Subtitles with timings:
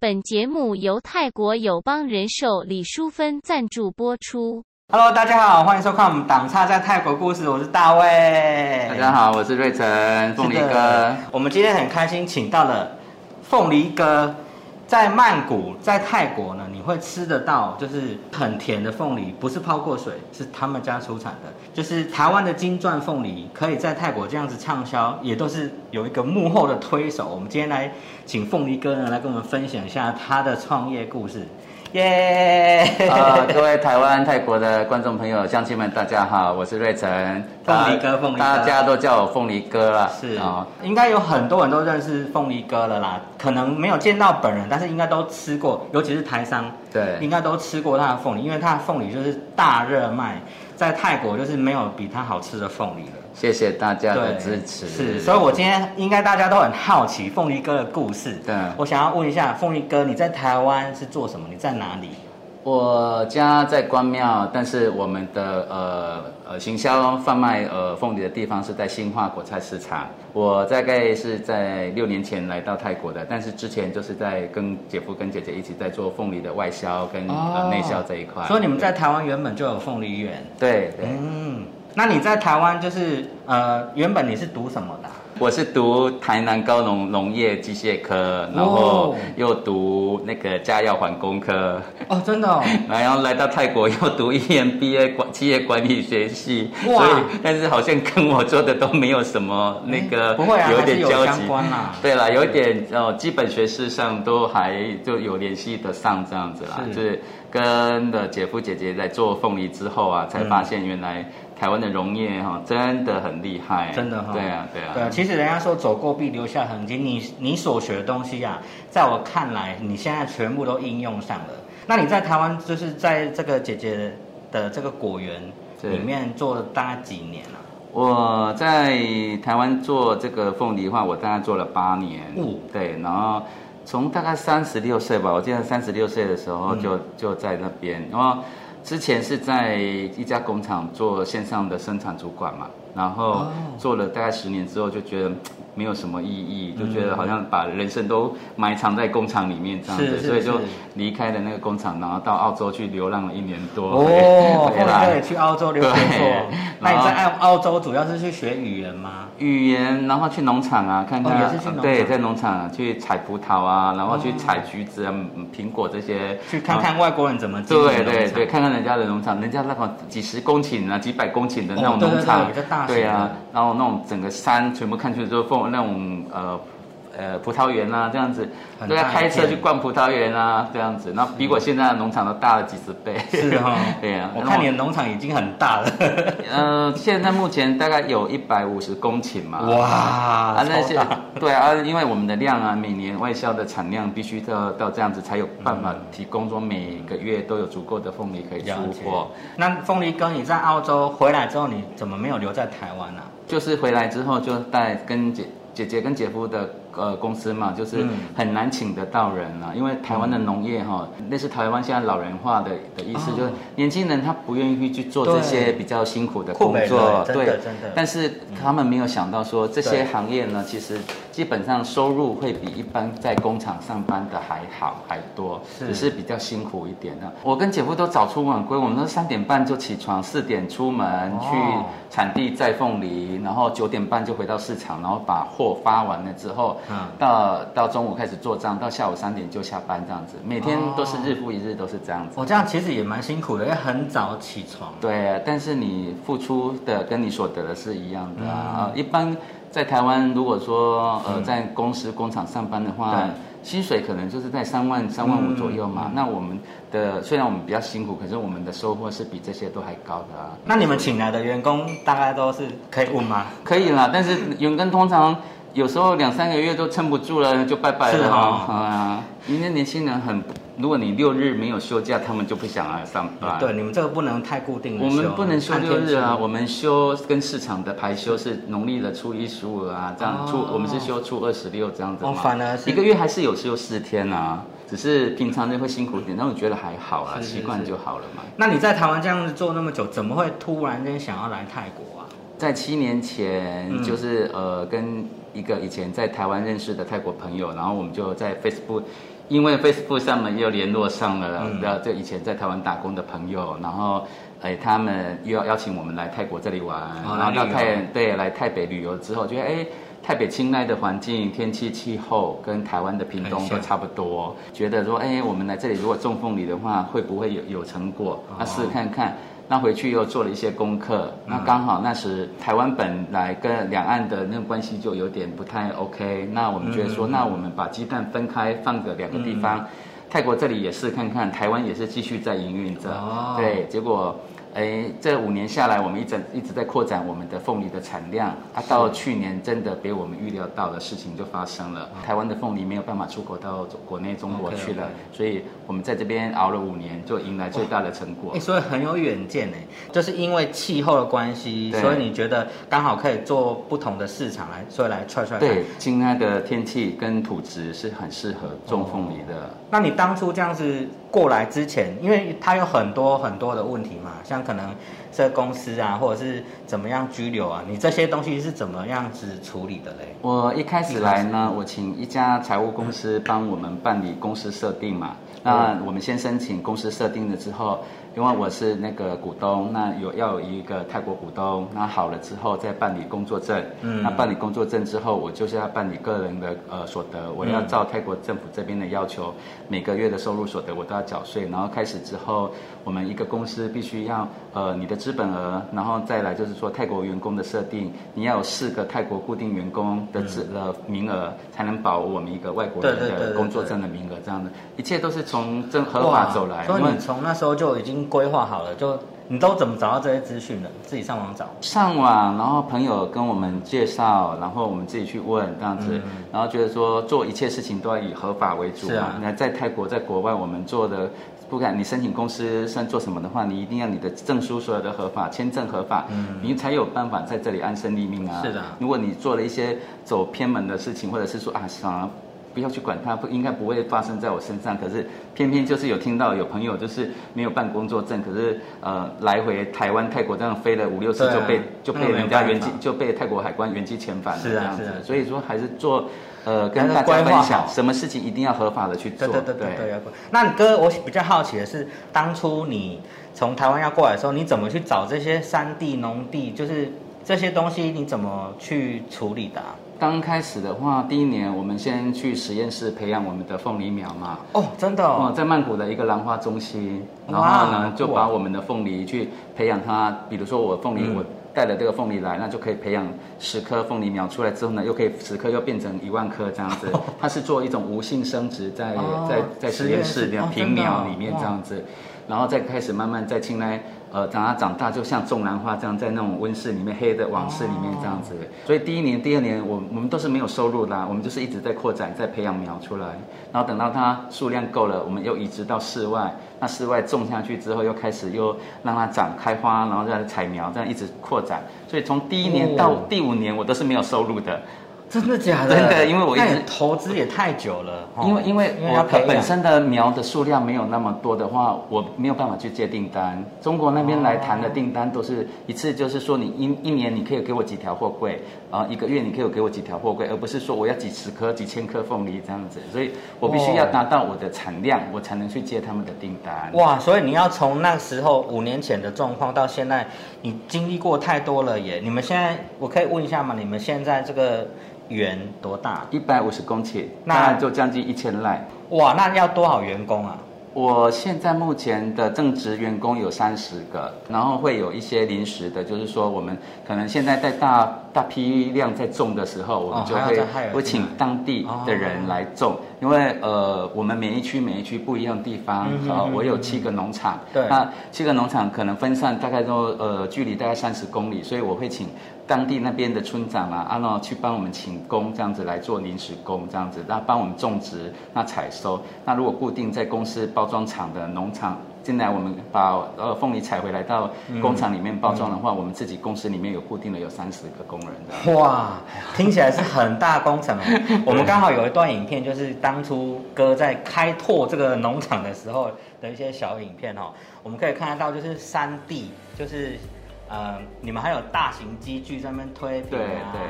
[0.00, 4.62] 本节目由泰国友邦人寿李淑芬赞助播出。
[4.92, 8.86] Hello，大家好，欢迎收看我们党差在泰国故事，我是大卫。
[8.88, 9.84] 大家好，我是瑞成
[10.36, 11.16] 凤梨哥。
[11.32, 12.96] 我们今天很开心，请到了
[13.42, 14.32] 凤梨哥。
[14.88, 27.28] 在曼谷，在泰国呢，你会吃得到就是很甜的凤梨，不是泡过水，是他们家出产的，就是台湾的金钻凤梨，可以在泰国这样子畅销，也都是有一个幕后的推手。
[27.28, 27.92] 我们今天来
[28.24, 31.46] 请凤梨哥呢来跟我们分享一下他的创业故事，
[31.92, 37.08] 耶、啊，各位台湾、泰国的观众朋友、乡亲们，大家好，我是瑞成。
[37.64, 40.10] 凤梨哥凤梨哥大家都叫我凤梨哥啦。
[40.20, 50.42] 是啊，应该有很多人都认识凤梨哥了啦，可能没有见到本人，但是应该都吃过，尤其是台商，对应该都吃过他的凤梨，因为他的凤梨就是大热卖，
[50.76, 53.12] 在泰国就是没有比它好吃的凤梨了。
[53.40, 54.88] 谢谢大家的支持。
[54.88, 58.34] 是，所以我今天应该大家都很好奇凤梨哥的故事。
[58.44, 61.46] 对我想要问一下凤梨哥，你在台湾是做什么？
[61.48, 62.08] 你在哪里？
[62.64, 70.08] 我家在关庙，但是我们的呃呃行销贩卖呃凤梨的地方是在新化果菜市场。
[70.34, 78.42] 我大概是在六年前来到泰国的，但是之前就是在跟姐夫跟姐姐一起在做凤梨的外销跟、呃内销这一块。
[78.42, 80.44] 哦所以你们在台湾原本就有凤梨园。
[80.58, 81.06] 对对。
[81.06, 81.62] 嗯，
[81.98, 92.62] 那你在台湾就是呃，原本你是读什么的啊、我是读台南高农农业机械科，然后又读那个家药环工科，哦，真的哦。
[92.88, 97.04] 然后来到泰国又读 E EMBA 管企业管理学系，哇。
[97.04, 101.32] 所以但是好像跟我做的都没有什么那个，哎不会啊有一点交集。
[101.32, 101.96] 相关啦。
[102.00, 104.72] 对啦，有一点哦，基本学识上都还
[105.04, 106.94] 就有联系得上这样子啦，是。
[106.94, 111.24] 就是跟的姐夫姐姐在做凤梨之后啊，才发现原来
[111.58, 118.58] 台湾的溶液哈、真的很厉害，真的哈、对啊对啊，对啊，其实人家说走过必留下痕迹，你你所学的东西啊，
[118.90, 121.46] 在我看来，你现在全部都应用上了。
[121.86, 124.12] 那你在台湾就是在这个姐姐
[124.52, 125.40] 的这个果园
[125.80, 125.90] 对。
[125.90, 127.58] 里面做了大概几年啊？
[127.92, 129.00] 我在
[129.42, 132.20] 台湾做这个凤梨的话，我大概做了八年。
[132.36, 132.54] 哦。
[132.72, 133.42] 对，然后
[133.84, 136.80] 从大概三十六岁吧，我记得三十六岁的时候嗯。
[136.80, 138.44] 就、就在那边，然后
[138.88, 145.30] 之前是在一家工厂做线上的生产主管嘛，然后哦做了大概十年之后，就觉得
[145.74, 150.58] 没有什么意义，就觉嗯得好像把人生都埋藏在工厂里面这样子，所以就
[150.94, 153.90] 离开了那个工厂，然后到澳洲去流浪了一年多。
[153.90, 156.46] 哦，对 去澳洲留学对过。
[156.80, 159.27] 那你在澳澳洲主要是去学语言吗？
[159.38, 161.50] 语言，然后去农场啊，看看、
[161.80, 172.46] 对，在农场去采葡萄啊，然后去哦采橘子啊、嗯苹果这些，去看看外国人怎么对对对，看看人家的农场，人家那种几十公顷啊、几百公顷的那种农场，
[172.86, 176.58] 对啊，然后那种整个山全部看去之后，凤那种呃
[177.18, 178.48] 呃葡萄园啊这样子，
[178.88, 183.18] 都要开车去逛葡萄园啊这样子，那比我现在的农场都大了几十倍。
[183.28, 185.92] 是哈、 对啊，我看你的农场已经很大了。
[186.50, 189.60] 呃，现在目前大概有一百五十公顷嘛。
[189.62, 190.98] 哇，啊，那些
[191.40, 198.72] 对啊，因为我们的量啊，每年外销的产量必须到到这样子，才有办法提供说每个月都有足够的凤梨可以出
[199.04, 199.28] 货。
[199.56, 206.68] 那凤梨哥，你在澳洲回来之后，你怎么没有留在台湾呢、就是回来之后就带跟姐姐姐跟姐夫的
[206.98, 208.10] 呃公司嘛，就是嗯。
[208.36, 213.34] 很难请得到人啊，因为台湾的农业哈，那是台湾现在老人化的的意思，哦。
[213.36, 217.46] 就是年轻人他不愿意去做这些比较辛苦的工作，对。
[217.46, 217.90] 真的。
[217.94, 220.98] 但是他们没有想到说这些行业呢，其实
[221.32, 227.32] 基本上收入会比一般在工厂上班的还好还多，只是比较辛苦一点的。
[227.42, 231.40] 我跟姐夫都早出晚归，我们都三点半就起床，四点出门哦。
[231.40, 242.34] 去产地摘凤梨，然后九点半就回到市场，然后把货发完了之后，嗯到到中午开始做账，到下午三点就下班这样子，每天都是日复一日都是这样子。
[242.36, 244.92] 我、这样其实也蛮辛苦的，因为很早起床。
[245.00, 248.90] 对，但是你付出的跟你所得的是一样的啊。
[248.94, 249.36] 一般
[249.70, 253.30] 在台湾，如果说呃在公司工厂上班的话对，
[253.62, 256.04] 薪水可能就是在三万三万五左右嘛。
[256.06, 256.58] 嗯那我们
[256.90, 260.56] 的虽然我们比较辛苦，可是我们的收获是比这些都还高的啊。
[260.64, 263.46] 那你们请来的员工大概都是可以问吗？
[263.62, 265.36] 可以啦，但是员工通常
[265.74, 269.24] 有时候两三个月都撑不住了，就拜拜是了哈啊。
[269.46, 270.42] 因为年轻人很，
[270.76, 273.58] 如果你六日没有休假，他们就不想来上班。
[273.58, 282.30] 对，你们这个不能太固定的我休们不能休六日啊，我们休跟市场的排休是农历的初一十五啊，这样哦初我们是休初二十六这样子嘛。
[282.30, 288.42] 哦反而是一个月还是有休四天啊，只是平常就会辛苦一点，但我觉得还好啦，是是习惯就好了嘛。
[288.56, 292.26] 那你在台湾这样子做那么久，怎么会突然间想要来泰国啊？
[292.58, 295.24] 在七年前，嗯就是呃跟
[295.58, 299.02] 一个以前在台湾认识的泰国朋友，然后我们就在 Facebook
[299.48, 304.26] 因为 Facebook 上面又联络上了，嗯呃，就以前在台湾打工的朋友，然后，
[304.60, 309.86] 哎，他们又要邀请我们来泰国这里玩，哦然后到泰对来台北旅游之后，觉得哎。
[310.20, 318.42] 泰北青睐的环境、天气、气候跟台湾的屏东都差不多，觉得说，哎，我们来这里如果种凤梨的话，会不会有有成果？
[318.58, 319.34] 那试试看看。
[319.68, 329.86] 那回去又做了一些功课，那刚好那时台湾本来跟两岸的那个关系就有点不太 OK，那我们觉得说，嗯那我们把鸡蛋分开放个两个地方，
[330.30, 333.54] 泰国这里也是看看，台湾也是继续在营运着，哦。
[333.58, 334.34] 对，结果。
[334.74, 338.48] 哎，这五年下来，我们一直一直在扩展我们的凤梨的产量。
[338.74, 348.60] 啊，到去年真的比我们预料到的事情就发生了，台湾的凤梨没有办法出口到国内中国去了所以我们在这边熬了五年，就迎来最大的成果哎、。
[348.60, 355.58] 所以很有远见哎，就是因为气候的关系，所以你觉得刚好可以做不同的市场来，所以来踹踹。
[355.58, 359.70] 对，青海的天气跟土质是很适合种凤梨的。
[359.90, 364.94] 那你当初这样子过来之前，因为它有很多很多的问题嘛，像可能
[365.32, 370.34] 这公司啊，或者是怎么样拘留啊，你这些东西是怎么样子处理的嘞？
[370.42, 375.36] 我一开始来呢，我请一家财务公司帮我们办理公司设定嘛。
[375.64, 377.98] 那我们先申请公司设定了之后，
[378.38, 383.84] 因为我是那个股东，那有要有一个泰国股东，那好了之后再办理工作证。
[384.02, 389.52] 嗯那办理工作证之后，我就是要办理个人的呃所得，我要照泰国政府这边的要求，
[389.88, 391.68] 每个月的收入所得我都要缴税。
[391.68, 392.70] 然后开始之后，
[393.02, 406.86] 我们一个公司必须要呃你的资本额，然后再来就是说泰国员工的设定，你要有四个泰国固定员工的资的名额，才能保我们一个外国人的工作证的名额，这样的，一切都是从正合法走来。
[406.86, 410.90] 所以你从那时候就已经规划好了，就你都怎么找到这些资讯的？
[411.04, 411.66] 自己上网找。
[411.80, 416.22] 上网，然后朋友跟我们介绍，然后我们自己去问这样子，嗯
[416.52, 419.34] 然后觉得说做一切事情都要以合法为主嘛。
[419.40, 421.30] 那在泰国，在国外，我们做的。
[421.70, 426.24] 不管你申请公司算做什么的话，你一定要你的证书所有的合法，签证合法，
[426.62, 428.62] 你才有办法在这里安身立命啊。
[428.62, 432.26] 嗯是的如果你做了一些走偏门的事情，或者是说啊啥
[432.74, 434.96] 不要去管它，不应该不会发生在我身上。
[434.96, 445.14] 可是偏偏就是有听到有朋友就是没有办工作证，可是呃来回台湾、泰国这样飞了五六次就被、就被人家原机就被泰国海关原机遣返了这样子是啊。
[445.22, 446.28] 所以说还是做
[446.64, 449.48] 呃跟大家分享，什么事情一定要合法的去做。
[449.48, 453.20] 对对对对对，那你哥，我比较好奇的是，当初你
[453.54, 457.10] 从台湾要过来的时候，你怎么去找这些山地、农地，就是
[457.44, 464.58] 这些东西，你怎么去处理的啊、刚开始的话，第一年我们先去实验室培养我们的凤梨苗嘛。
[464.72, 470.36] 哦，真的哦，哦，在曼谷的一个兰花中心，然后呢，就把我们的凤梨去培养它。
[470.48, 473.24] 比如说我凤梨，嗯我带了这个凤梨来，那就可以培养
[473.60, 477.06] 十颗凤梨苗出来之后呢，又可以十颗又变成一万颗这样子。
[477.38, 482.04] 它是做一种无性生殖在，哦在在实验室实验室哦的平苗里面这样子，
[482.48, 484.02] 然后再开始慢慢在青来。
[484.30, 488.54] 呃，长它长大就像种兰花这样，在那种温室里面、黑的网室里面这样子。
[488.84, 493.26] 所以第一年、第二年，我我们都是没有收入的啊、我们就是一直在扩展、在培养苗出来。
[493.72, 496.54] 然后等到它数量够了，我们又移植到室外。
[496.80, 501.82] 那室外种下去之后，又开始又让它长开花，然后再采苗，这样一直扩展。
[502.06, 504.80] 所以从第一年到哦第五年，我都是没有收入的。
[505.28, 505.94] 真的假的？
[505.94, 513.62] 真的因为我一直投资也太久了，哦因为因为因为要我本身的苗的数量没有那么多的话，我没有办法去接订单。
[513.82, 522.98] 中国那边来谈的订单都是一次，就是说你一一年你可以给我几条货柜，啊，一个月你可以给我几条货柜，而不是说我要几十颗、几千颗凤梨这样子。
[523.12, 526.90] 所以我必须要达到我的产量，我才能去接他们的订单。
[526.94, 530.26] 哇，所以你要从那时候五年前的状况到现在，
[530.62, 532.18] 你经历过太多了耶。
[532.22, 533.74] 你们现在，我可以问一下吗？
[533.78, 534.88] 你们现在这个
[535.28, 536.26] 园多大？
[536.30, 538.86] 一百五十公顷，那那就将近一千赖。
[539.10, 540.58] 哇，那要多少员工啊？
[540.94, 562.26] 我现在目前的正职员工有三十个，然后会有一些临时的，就是说我们可能现在在大大批量在种的时候，我们就会、会请当地的人来种，因为呃我们每一区每一区不一样的地方，呃嗯哼嗯我有七个农场，对那七个农场可能分散大概都呃距离大概三十公里，所以我会请
[562.68, 569.20] 当地那边的村长啊，啊那去帮我们请工这样子来做临时工这样子，那帮我们种植，那采收。
[569.46, 574.50] 那如果固定在公司包装厂的农场进来，我们把呃凤梨采回来到
[574.82, 578.78] 工厂里面包装的话，我们自己公司里面有固定的有三十个工人这样。
[578.78, 579.14] 哇，
[579.56, 581.02] 听起来是很大工程哦。
[581.46, 586.10] 我们刚好有一段影片，就是当初哥在开拓这个农场的时候
[586.42, 587.50] 的一些小影片哦。
[587.82, 590.18] 我们可以看得到，就是山地，就是
[590.68, 593.80] 呃，你们还有大型机具在那边推平对啊对，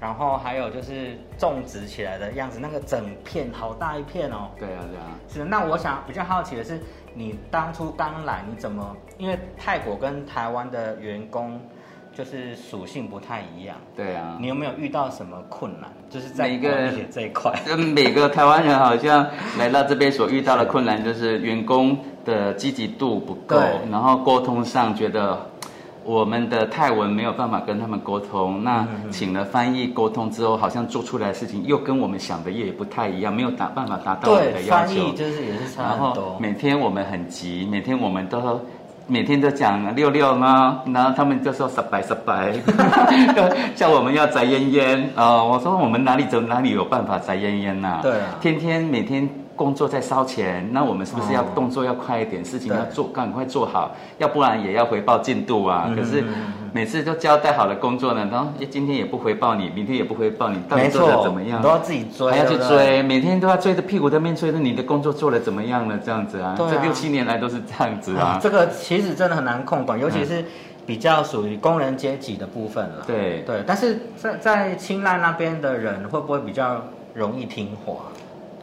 [0.00, 4.50] 然后还有就是种植起来的样子，那个整片好大一片哦。
[4.58, 5.06] 对啊，对啊。
[5.28, 6.80] 是，那我想比较好奇的是，
[7.14, 8.96] 你当初刚来，你怎么？
[9.18, 11.60] 因为泰国跟台湾的员工
[12.12, 14.36] 就是属性不太一样，对啊。
[14.40, 15.90] 你有没有遇到什么困难？
[16.10, 19.26] 就是在每个这一块，跟每个台湾人好像
[19.58, 23.58] 来到这边所遇到的困难，就是员工的积极度不够，
[23.90, 25.38] 然后沟通上觉得
[26.06, 28.62] 我们的泰文没有办法跟他们沟通。
[28.62, 35.12] 那嗯请了翻译沟通之后，好像做出来的事情又跟我们想的也不太一样，没有达办法达到我们的，要求翻译。
[35.12, 36.36] 就是也是差然后很多。
[36.38, 38.60] 每天我们很急，每天我们都
[39.08, 42.52] 每天都讲六六呢，然后他们就说十白十白，
[43.74, 49.28] 叫我们要摘烟烟啊、我说我们哪里走哪里有办法摘烟烟呐、对啊天天每天。
[49.56, 55.86] 工作在烧钱，那我们是不是要哦动作要快一点，事情要做赶快做好，要不然也要回报进度啊。
[55.88, 56.22] 嗯可是
[56.72, 61.70] 每次都交代好了工作呢，然后今天也不回报你，明天也不回报你，到底没做的，怎么样都？
[61.70, 68.38] 要自己追，还要去追，每天都要追着屁股在面追着你的工作做的怎么样了，这样子啊这六七年来都是这样子啊。
[68.42, 70.44] 这个其实真的很难控管，尤其是
[70.84, 73.04] 比较属于工人阶级的部分了。
[73.06, 76.82] 对对，但是在在青睐那边的人会不会比较
[77.14, 77.94] 容易听话？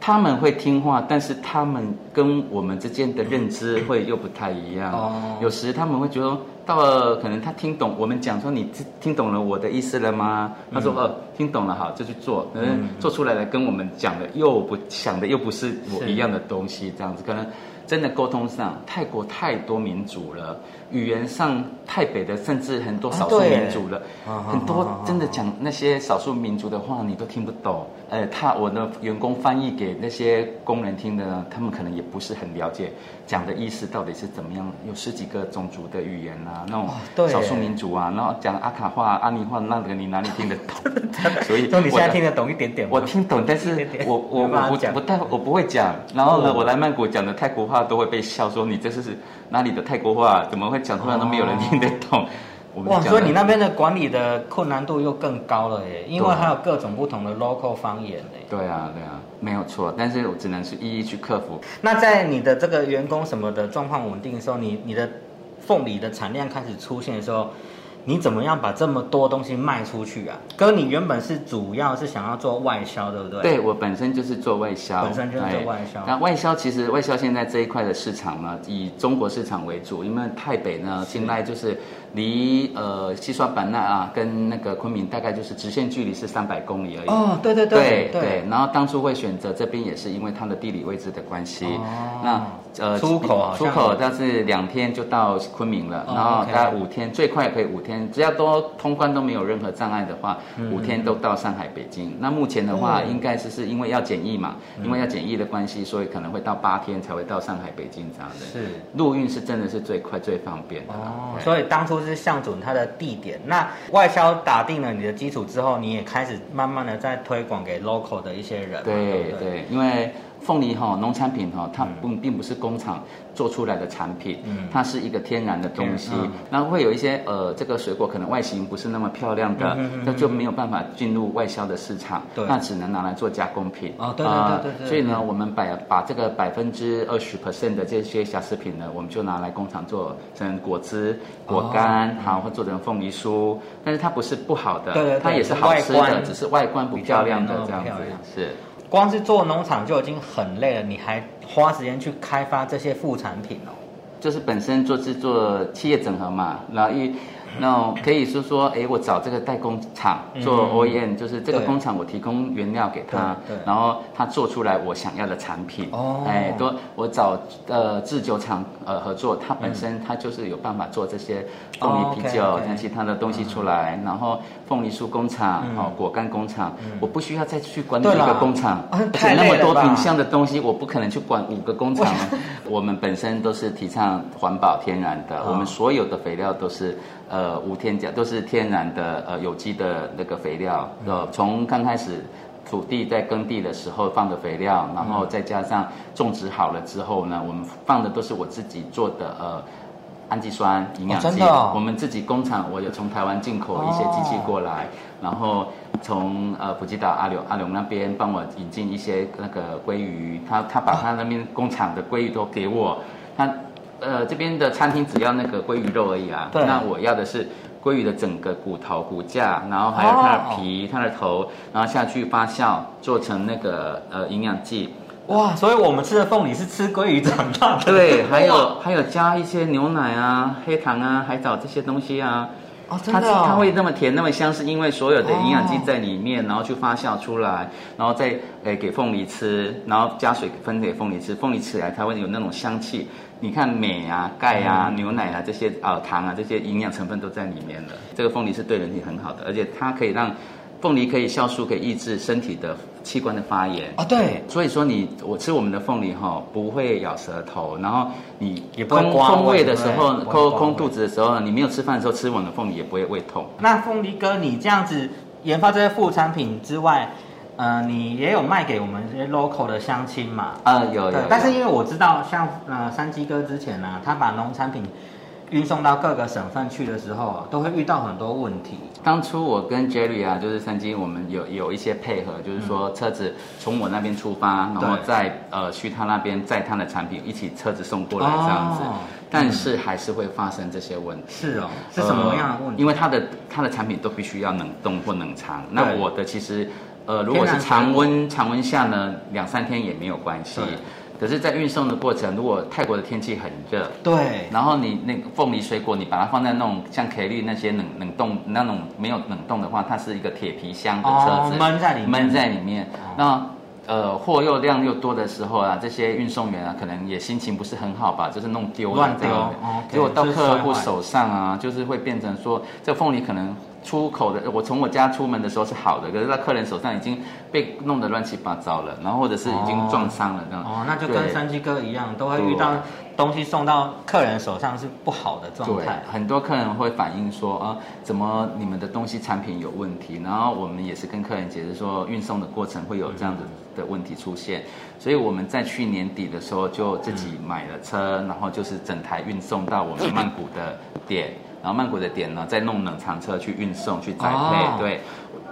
[0.06, 1.82] 他们会听话，但是他们
[2.12, 4.92] 跟我们之间的认知会又不太一样。
[4.92, 10.52] 哦有时他们会觉得，到了可能他听懂我们讲说，你听听懂了我的意思了吗？
[10.70, 12.46] 他说，哦，听懂了，好，就去做。
[12.52, 17.46] 嗯做出来了跟我们讲的又不想的又不是我是一样的东西，这样子可能。
[17.86, 20.58] 真的沟通上，泰国太多民族了，
[20.94, 27.86] 语言上太北的甚至很多少数民族了，啊很多真的讲那些少数民族的话，你都听不懂。
[28.10, 32.92] 呃，他我的员工翻译给那些工人听的呢，他们可能也不是很了解
[33.26, 34.70] 讲的意思到底是怎么样。
[34.86, 40.92] 有十几个种族的语言啊，那种少数民族啊，然后讲阿卡话、阿尼话，那个你哪里听得懂？
[41.42, 42.92] 所以 就你现在我听得懂一点点吗？
[42.94, 45.96] 我听懂，但是我我我不太我不会讲。
[46.14, 49.16] 然后呢，哦我来曼谷讲的泰国话都会被笑说你这是
[49.50, 50.44] 哪里的泰国话？
[50.50, 52.26] 怎么会讲出来都没有人听得懂？
[52.86, 58.44] 哇，所以你那边的管理的困难度又更高了耶，因为对还有各种不同的 local 方言嘞。
[58.50, 59.94] 对啊对啊，没有错。
[59.96, 61.60] 但是我只能是一一去克服。
[61.82, 65.08] 那在你的这个员工什么的状况稳定的时候，你你的
[65.60, 67.50] 凤梨的产量开始出现的时候，
[68.06, 70.36] 你怎么样把这么多东西卖出去啊？
[70.56, 73.42] 哥，你原本是主要是想要做外销，对不对？
[73.42, 81.78] 对我本身就是做外销，本身就是做外销那外销其实外销现在这一块的市场呢，以中国市场为主，因为台北呢现在就是
[82.14, 87.08] 离呃西双版纳啊跟那个昆明大概就是直线距离是三百公里而已。
[87.08, 91.66] 哦，对对对对对，然后当初会选择这边也是因为它的地理位置的关系。
[91.66, 92.42] 哦那
[92.80, 102.16] 呃出口出口但是两天就到昆明了，哦然后大概五天，最快可以五天，只要都通关都没有任何障碍的话，嗯五天都到上海、北京。
[102.18, 108.46] 那目前的话，嗯应该是是因为要检疫嘛，因为要检疫的关系，所以可能会到八天才会到上海、北京这样的。
[108.46, 108.66] 是。
[108.94, 110.94] 陆运是真的是最快最方便的。
[110.94, 119.32] 哦，所以当初是向准它的地点，那外销打定了你的基础之后，你也开始慢慢的在推广给 local 的一些人对？
[119.38, 120.12] 对，因为
[120.44, 123.02] 凤梨哈农产品哈，它不并不是工厂
[123.34, 126.32] 做出来的产品，嗯它是一个天然的东西天然嗯。
[126.50, 129.74] 然后会有一些呃，这个水果可能外形不是那么漂亮的
[130.04, 133.94] 那就没有办法进入外销的市场对，那只能拿来做加工品。
[133.96, 143.56] 哦对对啊对对对所以呢，我们把把这个百分之二十 percent 的这些瑕疵品呢，我们就拿来工厂做成果汁、果干，好，或做成凤梨酥。
[143.82, 147.92] 但是它不是不好的，它也是好吃的，只是外观不漂亮的这样子。
[148.34, 148.50] 是。
[148.94, 153.74] 光是做农场就已经很累了，你还花时间去开发这些副产品哦。
[154.20, 157.12] 就是本身做制作企业整合嘛，然后一
[157.58, 165.88] 那种可以是说，哎，我找这个代工厂做嗯 OEM，、就是这个工厂我提供原料给他然后他做出来我想要的产品。
[165.92, 166.24] 哦。
[166.26, 169.74] 哎，多我找呃制酒厂呃合作，他本嗯。
[169.74, 171.44] 身他就是有办法做这些
[171.78, 175.76] 凤梨啤酒像其他的东西出来，然后凤梨酥工厂、嗯。
[175.78, 176.98] 哦果干工厂，嗯。
[177.00, 182.28] 我不需要再去管理一个工厂，啊而且那么多品相的东西，我不可能去管五个工厂啊。
[182.68, 185.46] 我们本身都是提倡环保天然的，哦。
[185.48, 190.88] 我们所有的肥料都是呃无添加，都是天然的呃有机的那个肥料。
[191.06, 192.24] 呃，从刚开始
[192.68, 199.62] 土地在耕地的时候放的肥料，然后再加上种植好了之后呢，我们放的都是我自己做的呃。
[200.30, 201.42] 氨基酸营养剂、
[201.74, 204.88] 我们自己工厂，我有从台湾进口一些机器过来，
[205.20, 205.66] 然后
[206.00, 212.98] 从呃普吉岛阿柳阿柳那边帮我引进一些那个鲑鱼，他他把他那边工厂的鲑鱼都给我，
[213.36, 213.46] 他
[214.04, 217.48] 呃这边的餐厅只要那个鲑鱼肉而已啊，对那我要的是
[217.82, 224.94] 鲑鱼的整个骨头、骨架，然后还有它的皮、它的头，然后下去发酵，做成那个呃营养剂。
[225.28, 227.84] 哇，所以我们吃的凤梨是吃鲑鱼长大的。
[227.84, 232.50] 对，还有哇还有加一些牛奶啊、黑糖啊、海藻这些东西啊。
[232.88, 243.08] 哦，真它的、哦，它会那么甜那么香，是因为所有的营养剂哦在里面，然后去发酵出来，然后再诶给凤梨吃，然后加水分给凤梨吃，凤梨吃起来它会有那种香气。
[243.40, 247.88] 你看镁啊、钙啊、嗯牛奶啊这些啊、糖啊这些营养成分都在里面了。
[248.14, 250.30] 这个凤梨是对人体很好的，而且它可以让
[250.84, 253.90] 凤梨可以酵素可以抑制身体的器官的发炎。
[253.96, 263.46] 哦，对，所以说你我吃我们的凤梨哈、不会咬舌头，然后你也不会空胃的时候空空肚子的时候，你没有吃饭的时候吃我们的凤梨也不会胃痛。
[263.60, 265.08] 那凤梨哥，你这样子
[265.42, 267.08] 研发这些副产品之外，
[267.56, 270.52] 呃，你也有卖给我们这些 local 的乡亲嘛？
[270.64, 274.82] 啊，有有有，，但是因为我知道，像呃山鸡哥之前呢、他把农产品
[275.54, 278.76] 运送到各个省份去的时候啊，都会遇到很多问题。
[279.04, 288.94] 当初我跟 Jerry 啊，就是三金，我们有有一些配合，就是说车子从我那边出发，然后再呃去他那边载他的产品一起车子送过来这样子，哦
[289.30, 291.28] 但是还是会发生这些问题。
[291.28, 292.74] 是哦，是什么样的问题？
[292.74, 295.62] 呃因为它的它的产品都必须要冷冻或冷藏。
[295.70, 296.68] 那我的其实，
[297.06, 300.70] 呃，如果是常温常温下呢，两三天也没有关系对。
[301.24, 312.10] 可是，在运送的过程，如果泰国的天气很热，对，然后你那个凤梨水果，你把它放在那种像 K 绿那些冷冷冻那种没有冷冻的话，它是一个铁皮箱的车哦子，闷在里面。
[312.10, 312.84] 闷在里面。
[312.92, 313.14] 哦。
[313.16, 313.46] 那
[313.86, 319.28] 呃货又量又多的时候啊，这些运送员啊，可能也心情不是很好吧，就是弄丢了乱丢
[319.90, 327.22] 结果到客户手上啊，就是会变成说，这凤梨可能出口的，我从我家出门的时候是好的，可是到客人手上已经
[327.52, 330.64] 被弄得乱七八糟了，然后或者是已经哦撞伤了这样。
[330.64, 332.72] 哦，那就跟对山鸡哥一样，都会遇到
[333.16, 336.02] 东西送到客人手上是不好的状对态，。
[336.10, 340.20] 很多客人会反映说啊，怎么你们的东西产品有问题？
[340.24, 343.44] 然后我们也是跟客人解释说，运送的过程会有这样子
[343.76, 344.62] 的问题出现，
[344.98, 355.00] 所以我们在去年底的时候就自己买了车，然后就是整台运送到我们曼谷的点，然后曼谷的点呢再弄冷藏车去运送去栽培，哦对。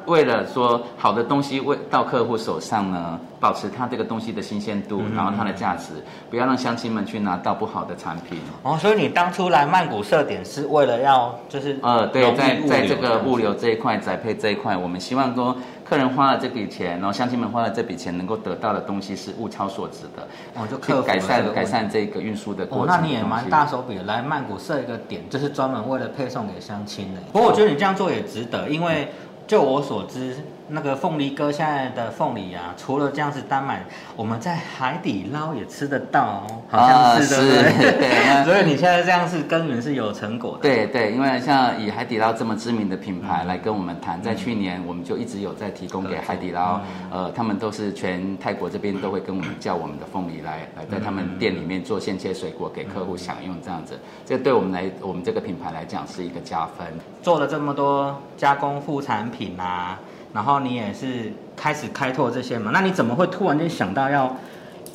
[0.06, 5.92] 为了说好的东西为到客户手上呢，保持它这个东西的新鲜度，嗯然后它的价值，
[6.30, 8.38] 不要让乡亲们去拿到不好的产品。
[8.62, 22.98] 哦，所以你当初来曼谷设点是为了要就是呃，对，在在这个物流这一块、宅配这一块，我们希望说客人花了这笔钱，然后乡亲们花了这笔钱，能够得到的东西是物超所值的，哦就去改善改善这个运输的过哦，程哦。
[22.98, 27.20] 那你也蛮大手笔的，来曼谷设一个点，就是专门为了配送给乡亲的。
[27.32, 29.08] 不过我觉得你这样做也值得，因为
[29.52, 30.34] 就我所知，
[30.68, 33.84] 那个凤梨哥现在的凤梨啊，除了这样子单买，
[34.16, 37.90] 我们在海底捞也吃得到哦，好像是、啊对不对？
[37.90, 40.60] 是对 所以你现在这样是耕耘是有成果的。
[40.62, 56.86] 对对，因为像以海底捞这么知名的品牌嗯来跟我们谈，在去年我们就一直有在提供给海底捞，嗯呃，他们都是全泰国这边都会跟我们叫我们的凤梨来来在他们店里面做现切水果给客户享用，这样子，这对我们来我们这个品牌来讲是一个加分。
[57.20, 59.98] 做了这么多加工副产品啊，
[60.32, 62.70] 然后你也是开始开拓这些嘛？
[62.72, 64.36] 那你怎么会突然间想到要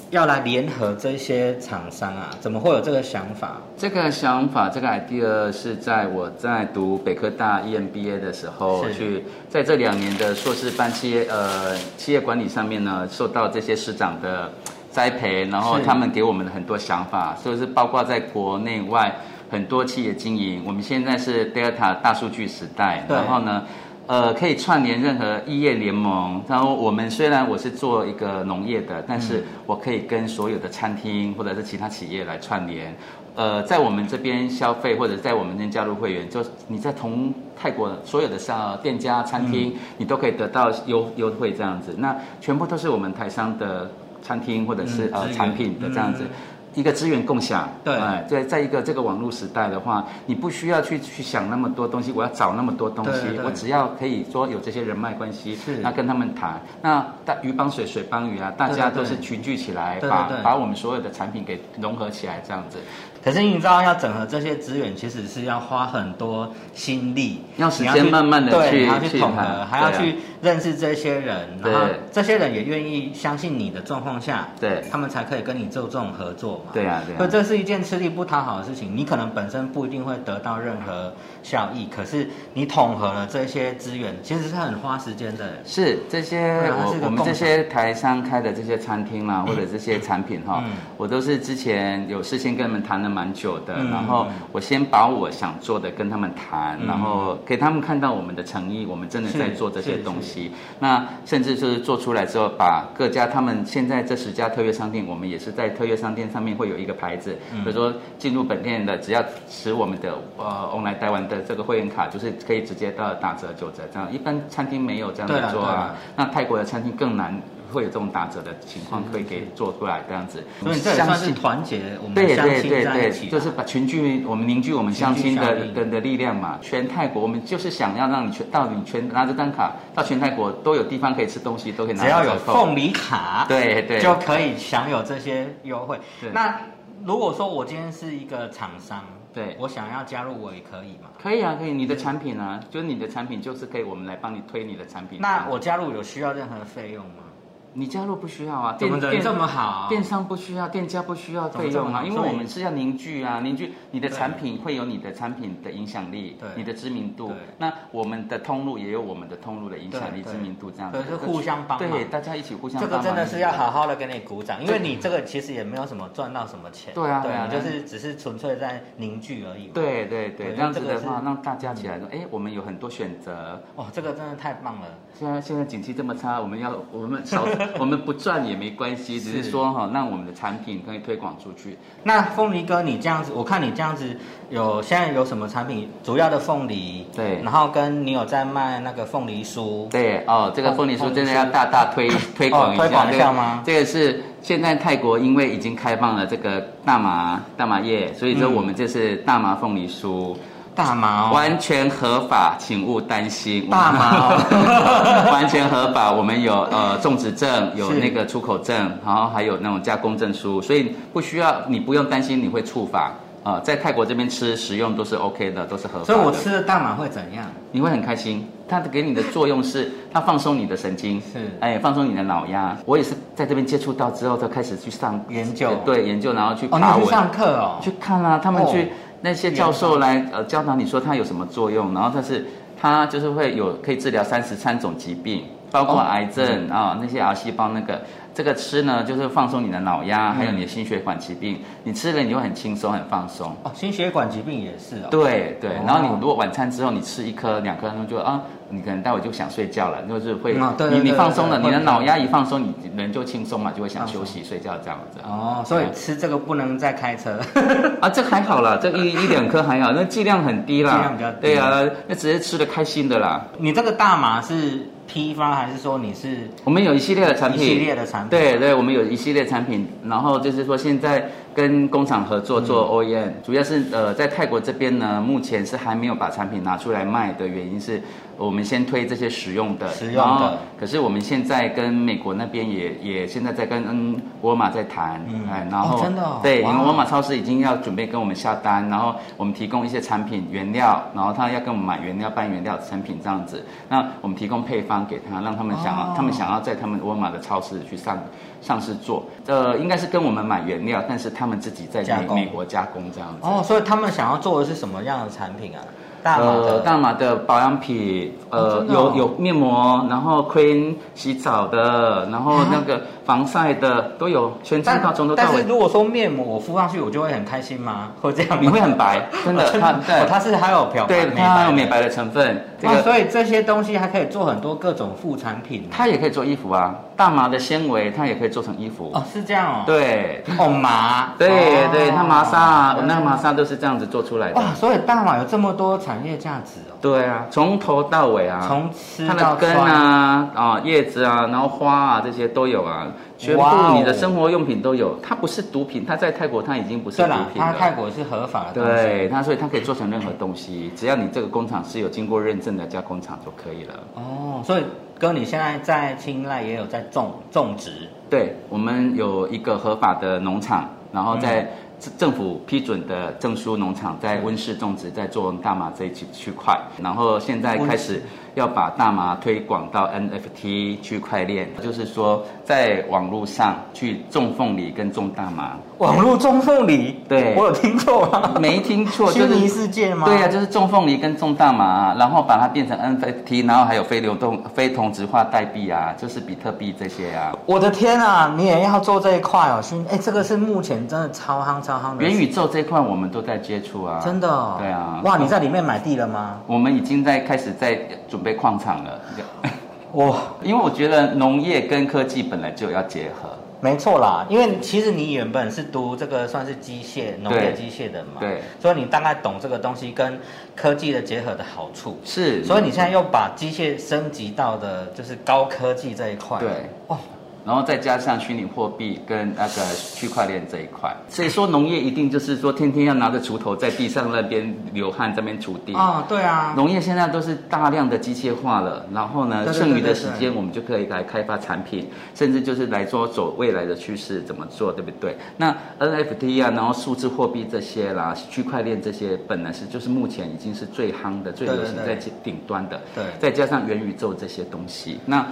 [0.09, 2.31] 要来联合这些厂商啊？
[2.39, 3.57] 怎么会有这个想法？
[3.77, 14.51] 这个想法，这个 idea 是在我在读北科大 E EMBA 的时候是去，在这两年的硕士班企业呃企业管理上面呢，受到这些师长的
[14.89, 19.13] 栽培，然后他们给我们的很多想法，所以是包括在国内外
[19.51, 20.63] 很多企业经营。
[20.65, 23.63] 我们现在是 Delta 大数据时代，然后呢。
[24.07, 26.41] 呃，可以串联任何异业联盟。
[26.47, 32.95] 然后我们虽然我是做一个农业的，但是我可以跟所有的餐厅或者是其他企业来串联。
[33.35, 41.93] 呃，在我们这边消费或者在我们这边加入会员，就你在同泰国所有的像店家、餐厅，你都可以得到优优惠这样子。
[41.97, 43.91] 那全部都是我们台商的
[44.23, 46.23] 餐厅或者是、呃产品的这样子。
[46.23, 46.29] 嗯
[46.77, 47.95] 一个资源共享，对。
[47.95, 62.77] 哎，在在一个这个网络时代的话，你不需要去去想那么多东西，我要找那么多东西，我只要可以说有这些人脉关系是，那跟他们谈，那大鱼帮水，水帮鱼啊，大家都是群聚起来，把把我们所有的产品给融合起来，这样子。
[63.23, 76.71] 可是你知道，要整合这些资源，其实是要花很多心力，要时间慢慢地对，去你要去去统合，还要去认识这些人，然后对这些人也愿意相信你的状况下，对他们才可以跟你做这种合作嘛。
[76.73, 78.95] 对啊对啊所以这是一件吃力不讨好的事情。
[78.95, 81.11] 你可能本身不一定会得到任何
[81.43, 85.45] 效益，可是你统合了这些资源，其实是很花时间的。
[85.65, 96.85] 是这些我我们这些台商开的这些餐厅啦，或者这些产品哈嗯，我都是之前有事先跟他们谈了蛮久的，嗯然后我先把我想做的跟他们谈，嗯。
[96.85, 100.51] 然后给他们看到我们的诚意，我们真的在做这些是东西。
[100.79, 107.63] 那甚至就是做出来之后，把各家他们现在这十家特约商店，我们也是在特约商店上面会有一个牌子，嗯。
[107.63, 114.13] 比如说进入本店的，只要持我们的呃 online 台湾的这个会员卡，就是可以直接到打折九折这样。
[114.13, 115.95] 一般餐厅没有这样子做啊。
[116.15, 117.33] 那泰国的餐厅更难
[117.71, 120.43] 会有这种打折的情况，可以给做出来这样子。
[120.61, 126.57] 所以这也算是团结我们对相亲对对对就是把群聚我们凝聚我们相亲的群聚效应的的力量嘛。
[126.61, 136.31] 全泰国我们就是想要让你全到你全拿着单卡到全泰国都有地方可以吃东西，都可以拿只要有凤梨卡，对对就可以享有这些优惠对。
[136.31, 136.59] 那
[137.05, 139.03] 如果说我今天是一个厂商，
[139.33, 141.09] 对我想要加入我也可以嘛？
[141.21, 141.71] 可以啊，可以。
[141.71, 145.19] 你的产品啊，就是你的产品，就是可以我们来帮你推你的产品。
[145.21, 147.23] 那我加入有需要任何费用吗？
[147.77, 149.85] 你加入不需要啊，怎么店人这么好？
[149.87, 157.31] 电商不需要，店家不需要费用啊，因为我们是要凝聚啊，凝聚你的产品会有你的产品的影响力对，你的知名度。
[157.59, 162.87] 那我们的通路也有我们的通路的影响力、知名度这样子对，是互相帮忙对，大家一起互相这。
[162.87, 166.91] 个真的是要好好的给你鼓掌，因为你这个其实也没有什么赚到什么钱。
[166.95, 173.61] 对啊对对啊就是只是纯粹在凝聚而已。，对对对，对这样子这个的话，让大家起来说，哎，我们有很多选择。
[173.75, 174.87] 哦，这个真的太棒了。
[175.13, 177.45] 现在现在景气这么差，我们要我们少
[177.79, 181.77] 我们不赚也没关系，只是是说哈，让我们的产品可以推广出去。
[182.03, 184.15] 那凤梨哥，你这样子，我看你这样子
[184.49, 185.89] 有现在有什么产品？
[186.03, 187.41] 主要的凤梨，对。
[187.43, 192.83] 然后跟你有在卖那个凤梨酥，对哦，这个凤梨酥真的要大大推 推广一下。
[192.83, 198.53] 推广一这个下吗这个是现在泰国因为已经开放了这个大麻大麻叶，所以说嗯。
[198.57, 200.35] 我们这是大麻凤梨酥，
[200.77, 203.67] 大麻哦，完全合法，请勿担心。
[203.67, 213.11] 大麻哦， 完全合法，我们有呃种植证，有那个出口证，然后还有那种加工证书，所以不需要你不用担心你会触法。
[213.43, 216.05] 呃，在泰国这边吃食用都是 OK 的，都是合法的。
[216.05, 217.45] 所以我吃了大麻会怎样？
[217.71, 218.45] 你会很开心。
[218.67, 222.75] 它给你的作用是，它放松你的神经，是哎，放松你的脑压。
[222.85, 228.87] 我也是在这边接触到之后，就开始去上研究对研究，然后去哦，你去上课哦，去看啊，他们去、哦
[229.21, 232.45] 那些教授来呃教导你说它有什么作用，然后它是
[232.79, 238.01] 它就是会有可以治疗三十三种疾病，包括哦癌症啊、那些癌细胞那个。
[238.37, 241.59] 这个吃呢，就是放松你的脑压，还有你的心血管疾病。
[241.83, 243.47] 你吃了你会很轻松、很放松。
[243.63, 255.19] 哦，心血管疾病也是哦，对对哦，然后你如果晚餐之后你吃一颗两颗，然后就啊，你可能待会就想睡觉了，就是会嗯对对你你放松了，你的脑压一放松，你人就轻松嘛，就会想休息睡觉这样子。
[255.23, 257.39] 哦，所以吃这个不能再开车，
[257.99, 260.91] 啊，这还好啦，这一一两颗还好，那剂量很低啦。
[260.91, 263.43] 剂量比较低对啊，那直接吃的开心的啦。
[263.57, 268.29] 你这个大麻是批发还是说你是我们有一系列的产品，一系列的产品？
[268.29, 277.99] 对对，我们有一系列产品，然后就是说现在跟工厂合作做 OEM，、主要是呃在泰国这边呢，目前是还没有把产品拿出来卖的原因是，
[278.37, 280.59] 我们先推这些实用的，实用的。
[280.79, 285.49] 可是我们现在跟美国那边也也现在在跟嗯沃尔玛在谈，嗯。
[285.51, 286.39] 哎，然后、哦真的哦。
[286.43, 286.73] 对，因哇。
[286.73, 296.13] 为沃尔玛超市已经要准备跟我们下单，然后我们提供一些产品原料，然后他要跟我们买原料、半原料产品这样子，那我们提供配方给他，让他们想要、哦。
[296.15, 298.15] 他们想要在他们沃尔玛的超市去上
[298.61, 303.37] 上市做，呃，应该是跟我们买原料，但是他们自己在美美国加工这样子。
[303.41, 305.81] 哦，所以他们想要做的是什么样的产品啊？
[306.23, 318.09] 大麻呃，的大麻的保养品，哦呃，有有面膜，然后 cream 洗澡的，然后那个防晒的都有，全套但从头到尾但是，如果说面膜我敷上去，我就会很开心吗？
[318.19, 318.57] 会这样吗？
[318.59, 325.87] 你会很白，真的，它哦，对它是还有漂白对，美它有美白的成分，这哦，所以这些东西还可以做很多各种副产品。
[325.91, 330.43] 它也可以做衣服啊，大麻的纤维它也可以做成衣服，哦，是这样哦。，对。
[330.57, 334.55] 哦麻，哦对对，它麻纱啊，我那个麻纱都是这样子做出来的。
[334.55, 343.07] 哇，所以大麻有这么多产业价值哦，对啊，从头到尾啊，从吃它的根穿，啊、啊叶子啊，然后花啊这些都有啊，
[343.37, 343.63] 全部
[343.97, 345.19] 你的生活用品都有。
[345.21, 347.91] 它不是毒品，它在泰国它已经不是毒品它泰。
[347.91, 348.83] 国是合法的。
[348.83, 353.93] 对它，所以它可以做成任何东西，只要你这个工厂是有经过认证的加工厂就可以了。
[354.13, 354.83] 哦，所以
[355.17, 361.67] 哥你现在在青睐也有在种种植，对，我们有一个合法的农场，然后在嗯
[361.99, 368.21] 政政府批准的证书农场，在温室种植，在做大麻这一区区块，然后现在开始
[368.57, 375.73] 要把大麻推广到 NFT 区块链，就是说在网络上去种凤梨跟种大麻。
[375.99, 378.53] 网络种凤梨，对我有听错吗？
[378.59, 380.25] 没听错，就是虚拟世界吗？
[380.25, 387.55] 对呀、就是种凤梨跟种大麻，然后把它变成 NFT，然后还有非流动、非同质化代币啊，就是比特币这些啊。
[387.65, 396.59] 我的天啊，你也要做这一块哦，虚哎，这个是目前真的超夯超夯的元宇宙这一块我们都在接触啊，真的、哦，对啊哇，你在里面买地了吗？
[396.67, 399.21] 我们已经在开始在准备矿场了，
[400.13, 403.49] 哇， 因为我觉得农业跟科技本来就要结合。
[403.79, 410.39] 没错啦，因为其实你原本是读这个算是机械农业机械的嘛，对，所以你大概懂这个东西跟
[410.75, 412.19] 科技的结合的好处。
[412.25, 416.69] 是，所以你现在又把机械升级到的就是高科技这一块，对。
[417.05, 417.19] 哦，
[417.67, 425.93] 然后再加上虚拟货币跟那个区块链这一块，所以说农业一定就是说天天要拿着锄头在地上那边流汗，这边锄地。
[425.93, 435.35] 哦，对啊，农业现在都是大量的机械化了，然后呢，剩余的对时间我们就可以来开发产品，甚至就是来说走未来的趋势怎么做，对不对？
[435.57, 443.25] 那 NFT 啊，然后数字货币这些啦，区块链这些，本来是就是目前已经是最夯的、最流行在顶端的，对。
[443.39, 445.45] 再加上元宇宙这些东西，那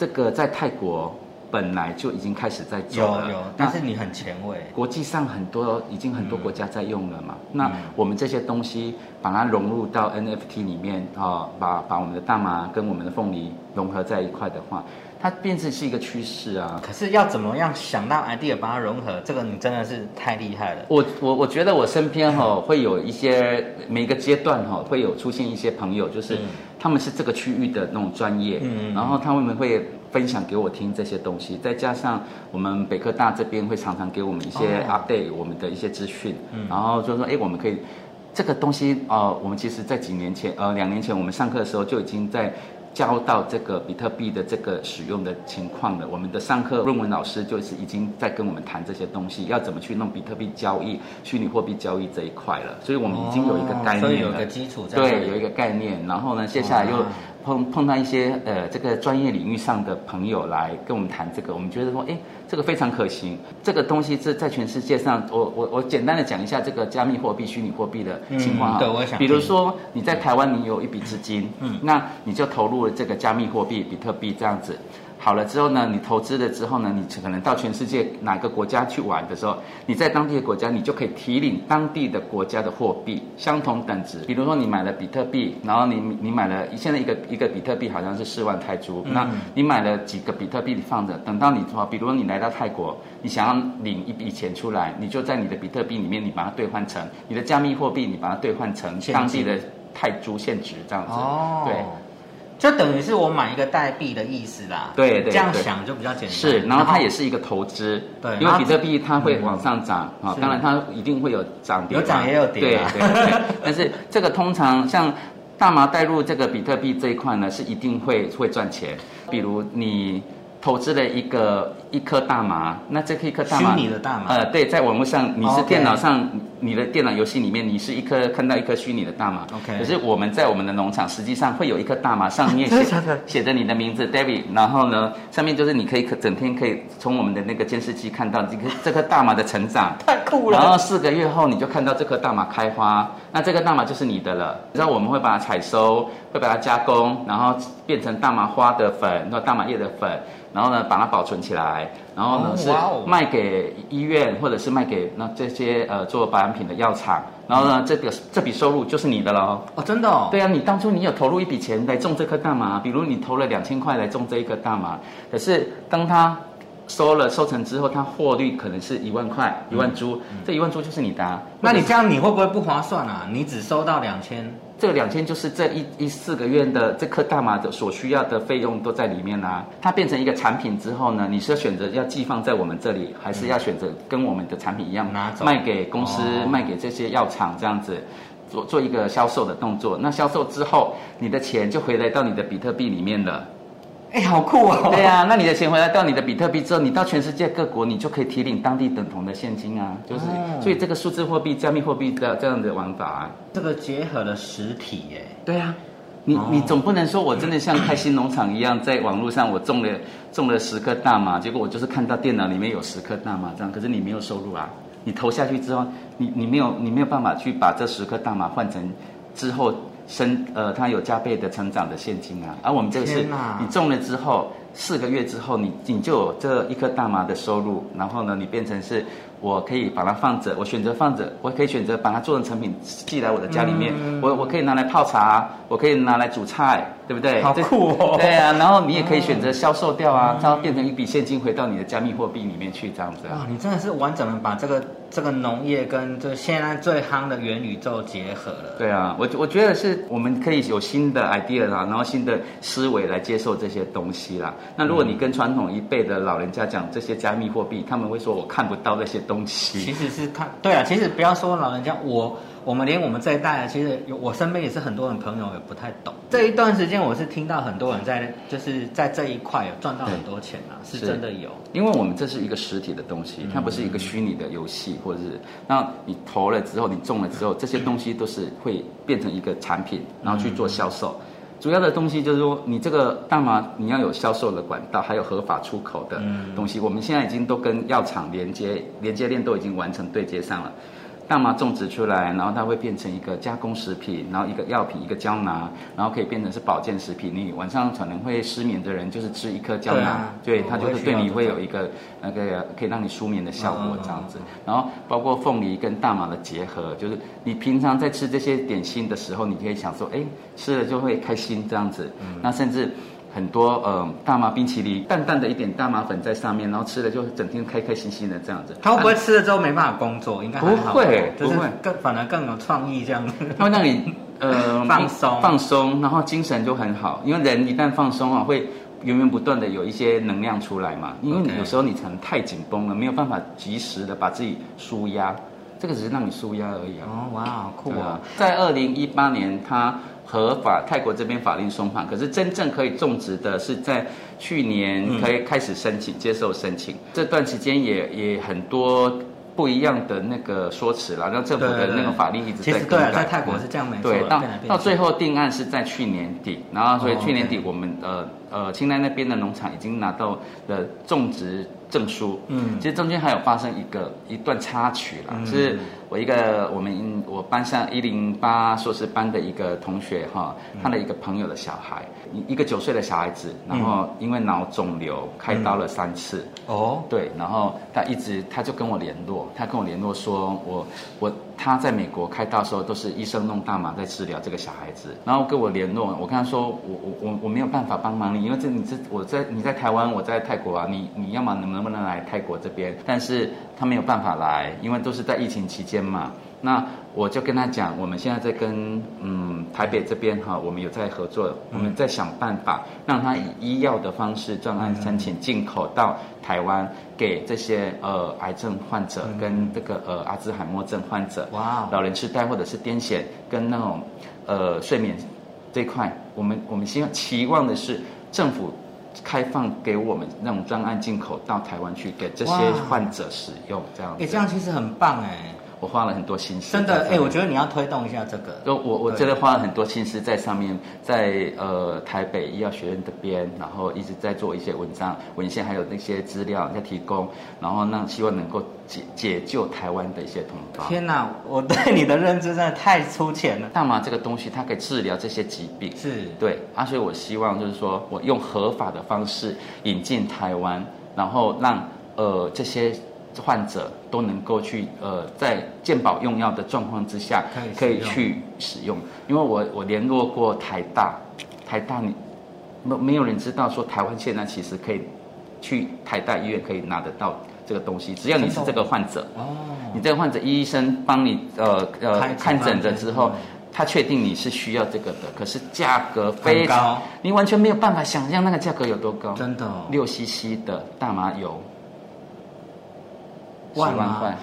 [0.00, 1.14] 这这个在泰国
[1.50, 14.82] 本来就已经开始在做了，有有，但是你很前卫，国际上很多已经很多国家在用了嘛，那嗯我们这些东西把它融入到 NFT 里面啊、把把我们的大麻跟我们的凤梨融合在一块的话，
[15.20, 16.80] 它变成是一个趋势啊。
[16.82, 20.82] 可是要怎么样想到 idea 把它融合，这个你真的是太厉害了。
[20.88, 26.38] 我我我觉得我身边哈、会有一些每个阶段哈、会有出现一些朋友，就是嗯
[26.78, 37.78] 他们是这个区域的那种专业，嗯然后他们会分享给我听这些东西，再加上我们北科大这边会常常给我们一些哦 update 我们的一些资讯，嗯然后就说哎我们可以
[38.32, 42.54] 这个东西呃我们其实在几年前呃两年前我们上课的时候就已经在。
[42.92, 56.04] 教到这个比特币的这个使用的情况了，我们的上课论文老师就是已经在跟我们谈这些东西，要怎么去弄比特币交易、虚拟货币交易这一块了，所以我们已经有一个概念有一个基础在对，有一个概念。
[56.06, 57.06] 然后呢，接下来又哇
[57.44, 62.16] 碰碰到一些呃这个专业领域上的朋友来跟我们谈这个，我们觉得说，哎，
[62.48, 63.38] 这个非常可行。
[63.62, 68.78] 这个东西是在全世界上，我我我简单的讲一下这个加密货币、虚拟货币的情况啊。
[68.78, 74.78] 嗯对我想比如说你在台湾，你有一笔资金，嗯嗯，那你就投入了这个加密货币、比特币这样子。
[75.22, 79.54] 好了之后呢，你投资了之后呢，你可能到全世界哪个国家去玩的时候，
[79.84, 84.20] 你在当地的国家，你就可以提领当地的国家的货币，相同等值。
[84.20, 99.58] 比如说你买了比特币，然后你你买了现在一个一个比特币好像是四万泰铢，嗯那你买了几个比特币你放着，等到你说，比如说你来到泰国，你想要领一笔钱出来，你就在你的比特币里面，你把它兑换成你的加密货币，你把它兑换成当地的
[99.92, 101.12] 泰铢现值这样子。
[101.12, 101.76] 哦，对。
[102.60, 104.92] 就等于是我买一个代币的意思啦。
[104.94, 106.30] 对对对这样想就比较简单。
[106.30, 113.40] 是，然后它也是一个投资，对因为比特币它会往上涨啊，是当然它一定会有涨跌，有涨也有跌对啊对对。
[113.64, 115.12] 但是这个通常像
[115.56, 118.96] 大麻带入这个比特币这一块呢，是一定会会赚钱。
[119.30, 120.22] 比如你
[120.60, 126.28] 投资了一个一颗大麻，那这一颗大麻虚拟的大麻呃，对，在网络上你是电脑上
[126.60, 132.84] 你的电脑游戏里面，你是一颗看到一颗虚拟的大麻 OK 可是我们在我们的农场实际上会有一颗大麻，上面写
[133.26, 139.96] 写着你的名字 David，然后呢，上面就是你可以可整天可以从我们的那个监视器看到这个这颗大麻的成长。
[140.06, 140.76] 太酷了然后。
[140.90, 144.58] 四个月后，你就看到这颗大麻开花，那这个大麻就是你的了。
[144.72, 150.10] 然后我们会把它采收，会把它加工，然后变成大麻花的粉，或大麻叶的粉，
[150.52, 152.70] 然后呢把它保存起来，然后呢、哦是
[153.08, 159.60] 卖给医院或者是卖给那这些呃做保养品的药厂，然后呢这个这笔收入就是你的喽。
[159.74, 160.28] 哦，真的哦。
[160.30, 164.98] 对啊，你当初你有投入一笔钱来种这颗大麻，比如你投了两千块来种这一颗大麻，
[165.30, 166.36] 可是当它
[166.88, 171.40] 收了收成之后，它获利可能是一万块，一万株，这一万株就是你的、啊。
[171.60, 173.26] 那你这样你会不会不划算啊？
[173.30, 188.02] 你只收到两千，这个两千就是这一一四个月的这颗大麻的所需要的费用都在里面啦、它变成一个产品之后呢，你是要选择要寄放在我们这里，还是要选择跟我们的产品一样拿走卖给公司、哦卖给这些药厂这样子？
[188.50, 193.46] 做做一个销售的动作，那销售之后，你的钱就回来到你的比特币里面了。
[194.12, 194.90] 哎，好酷哦。
[194.92, 205.24] 对啊，那你的钱回来到你的比特币之后，你到全世界各国，你就可以提领当地等同的现金啊，就是，哦所以这个数字货币、加密货币的这样的玩法啊，这个结合了实体耶。
[205.44, 205.74] 对啊，
[206.24, 209.88] 你哦你总不能说我真的像开心农场一样，在网络上我种了
[210.32, 214.68] 种了十颗大麻，结果我就是看到电脑里面有十颗大麻这样，可是你没有收入啊，
[215.04, 218.90] 你投下去之后，你你没有你没有办法去把这十颗大麻换成
[219.36, 219.72] 之后
[220.10, 222.54] 生呃，它有加倍的成长的现金啊。
[222.62, 223.22] 而我们这个是
[223.58, 229.06] 你种了之后，四个月之后，你你就有这一颗大麻的收入，然后呢，你变成是
[229.40, 237.42] 我可以把它放着，我选择放着，我可以选择把它做成成品寄来我的家里面，嗯我我可以拿来泡茶，我可以拿来煮菜，对不对？
[237.42, 243.46] 好酷哦对啊，然后你也可以选择销售掉啊，它变成一笔现金回到你的加密货币里面去，这样子啊哇，。
[243.50, 248.76] 你真的是完整的把这个这个农业跟这现在最夯的元宇宙结合了。
[248.78, 254.54] 对啊，我我觉得是我们可以有新的 idea 啦，然后新的思维来接受这些东西啦。
[254.76, 259.94] 那如果你跟传统一辈的老人家讲这些加密货币，他们会说我看不到那些东西其西。
[259.94, 266.12] 实是看对啊，其实不要说老人家，我我们连我们这一代，其实有我身边也是很多人朋友也不太懂。
[266.28, 271.50] 这一段时间，我是听到很多人在就是在这一块有赚到很多钱啊，是是真的有。
[271.72, 281.18] 因为我们这是一个实体的东西，它不是一个虚拟的游戏，或者是那你投了之后，你中了之后，这些东西都是会变成一个产品，然后去做销售。
[281.60, 286.22] 主要的东西就是说，你这个大麻你要有销售的管道，还有合法出口的
[286.56, 286.80] 东西。
[286.80, 290.72] 我们现在已经都跟药厂连接，连接链都已经完成对接上了。
[291.30, 297.32] 大麻种植出来，然后它会变成一个加工食品，然后一个药品，一个胶囊，然后可以变成是保健食品。
[297.32, 301.88] 你晚上可能会失眠的人，就是吃一颗胶囊对它就我会对你会有一个
[302.20, 304.40] 那个可以让你舒眠的效果嗯这样子。
[304.66, 310.18] 然后包括凤梨跟大麻的结合，就是你平常在吃这些点心的时候，你可以想说，哎，
[310.56, 312.10] 吃了就会开心这样子。
[312.20, 312.92] 嗯那甚至。
[313.34, 318.76] 很多呃大麻冰淇淋，淡淡的一点大麻粉在上面，然后吃了就整天开开心心的这样子。
[318.82, 320.42] 他会不会吃了之后没办法工作？
[320.42, 323.34] 应该不会就是不会更反而更有创意这样子。
[323.56, 327.20] 他会让你呃 放松放松，然后精神就很好。
[327.24, 328.68] 因为人一旦放松啊，会
[329.02, 331.14] 源源不断的有一些能量出来嘛。
[331.22, 335.34] 因为你有时候你可能太紧绷了，没有办法及时的把自己舒压，
[335.78, 337.06] 这个只是让你舒压而已啊。
[337.08, 339.98] 哦，哇，好酷啊！，在二零一八年，它
[340.30, 344.06] 合法泰国这边法令松绑，可是真正可以种植的是在
[344.38, 346.94] 去年可以开始申请、接受申请。
[347.12, 349.18] 这段期间也也很多
[349.56, 353.10] 不一样的那个说辞啦，让政府对对对的那个法令一直在更改。
[353.10, 354.12] 在泰国是这样没错。
[354.12, 360.38] 对，到到最后定案是在去年底，然后所以哦去年底我们呃呃清奈那边的农场已经拿到
[360.68, 362.40] 了种植证书。
[362.46, 365.78] 嗯其实中间还有发生一个一段插曲啦，嗯是
[366.10, 370.80] 我一个我们我班上一零八硕士班的一个同学哈，嗯。
[370.82, 376.44] 他的一个朋友的小孩，一一个九岁的小孩子，然后因为脑肿瘤开刀了三次。
[376.66, 380.84] 哦，对，然后他一直他就跟我联络，他跟我联络说，我
[381.20, 392.96] 我他在美国开刀的时候都是医生弄大麻在治疗这个小孩子，然后跟我联络，我跟他说，我我我我没有办法帮忙你，因为这你这我在你在台湾，我在泰国啊，你你要么能能不能来泰国这边？
[393.06, 396.30] 但是他没有办法来，因为都是在疫情期间嘛。
[396.60, 414.02] 那我就跟他讲，我们现在在跟嗯台北这边哈，我们有在合作，我们在想办法让他以医药的方式专案申请进口到台湾，给这些呃癌症患者跟这个呃阿兹海默症患者，哇哦老人痴呆或者是癫痫跟那种
[414.44, 415.16] 呃睡眠
[415.72, 417.98] 这一块，我们我们希望期望的是
[418.30, 418.70] 政府。
[419.22, 422.52] 开放给我们那种专案进口到台湾去，给这些
[422.88, 424.24] 患者使用，这样子。
[424.24, 427.18] 哎，这样其实很棒哎，我花了很多心思真的哎。
[427.18, 428.60] 我觉得你要推动一下这个。
[428.64, 437.28] 就我我真的花了很多心思在上面，在呃台北医药学院这边，然后一直在做一些文章、文献，还有那些资料在提供，
[437.60, 440.84] 然后让希望能够解解救台湾的一些同胞。
[440.88, 443.68] 天哪，我对你的认知真的太粗浅了。
[443.74, 445.90] 大麻这个东西，它可以治疗这些疾病。
[445.96, 450.84] 是，对啊，所以我希望就是说我用合法的方式引进台湾，
[451.16, 452.92] 然后让呃这些
[453.38, 457.44] 患者都能够去呃在健保用药的状况之下
[457.76, 458.96] 可以去使用。
[459.28, 461.14] 因为我我联络过台大，
[461.66, 462.14] 台大你
[462.82, 465.02] 没没有人知道说台湾现在其实可以
[465.60, 469.26] 去台大医院可以拿得到这个东西，只要你是这个患者。
[469.36, 469.54] 哦，
[469.94, 473.40] 你这个患者医生帮你呃呃看诊了之后嗯，
[473.72, 479.32] 他确定你是需要这个的，可是价格非常高常，你完全没有办法想象那个价格有多高。
[479.34, 481.69] 真的哦六 CC 的大麻油，十
[483.74, 484.38] 万吗万块，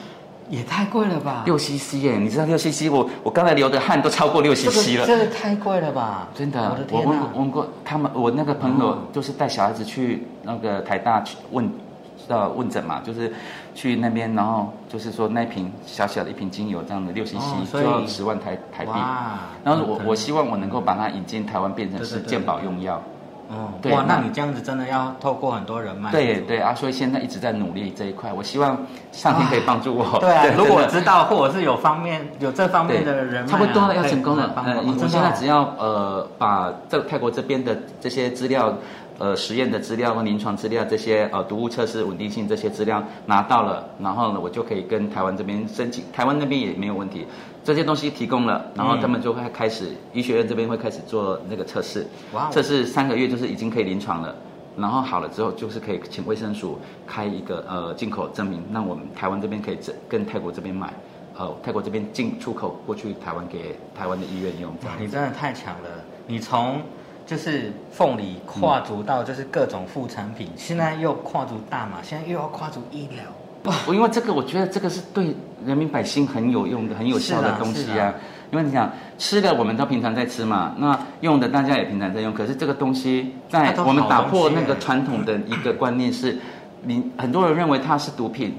[0.50, 1.44] 也太贵了吧？
[1.46, 2.18] 六 CC 耶！
[2.18, 5.06] 你知道六 CC 我我刚才流的汗都超过六这 CC 了。
[5.06, 6.28] 这个太贵了吧？
[6.34, 7.40] 真的，我的天哪我问过！
[7.42, 11.70] 问过他们，我那个朋友哦就是带小孩子去那个台大去问，
[12.30, 13.34] 呃问诊嘛，就是
[13.76, 18.92] 去那边，然后就是说那瓶小小的一瓶精油这样的六 CC 哦就要十万台台币。
[18.92, 19.40] 哇！
[19.64, 23.02] 然后我嗯我希望我能够把它引进台湾，变成是健保用药。
[23.50, 26.12] 哇，那那你这样子真的要透过很多人脉。
[26.12, 28.78] 对对啊，所以现在一直在努力这一块，我希望
[29.12, 30.06] 上天可以帮助我。
[30.20, 34.44] 对啊，如果我知道或者是有方面有这方面的人差不多了，要成功了。
[34.44, 38.74] 呃，帮我哦我现在只要呃把这泰国这边的这些资料，
[39.18, 47.26] 呃实验的资料和临床资料这些呃毒物测试稳定性这些资料拿到了，然后呢我就可以跟台湾这边申请，台湾那边也没有问题，
[47.68, 52.08] 这些东西提供了，然后他们就会开始、医学院这边会开始做那个测试，
[52.50, 54.34] 测试三个月就是已经可以临床了。
[54.78, 60.94] 然后好了之后，就是可以请卫生署开一个呃进口证明，让我们台湾这边可以跟泰国这边买，
[61.38, 64.72] 呃泰国这边进出口过去台湾给台湾的医院用。
[64.86, 65.90] 哇你真的太强了！
[66.26, 66.82] 你从
[67.26, 73.26] 就是凤梨跨足到就是各种副产品，现在又跨足大麻，现在又要跨足医疗。
[73.88, 78.14] 我因为这个，我觉得这个是对人民百姓很有用的、很有效的东西啊。
[78.50, 82.34] 因为你想吃的，我们都平常在吃嘛，那用的大家也平常在用。
[82.34, 86.38] 可是这个东西，在我们打破那个传统的一个观念是，
[86.82, 88.56] 你很多人认为它是毒品，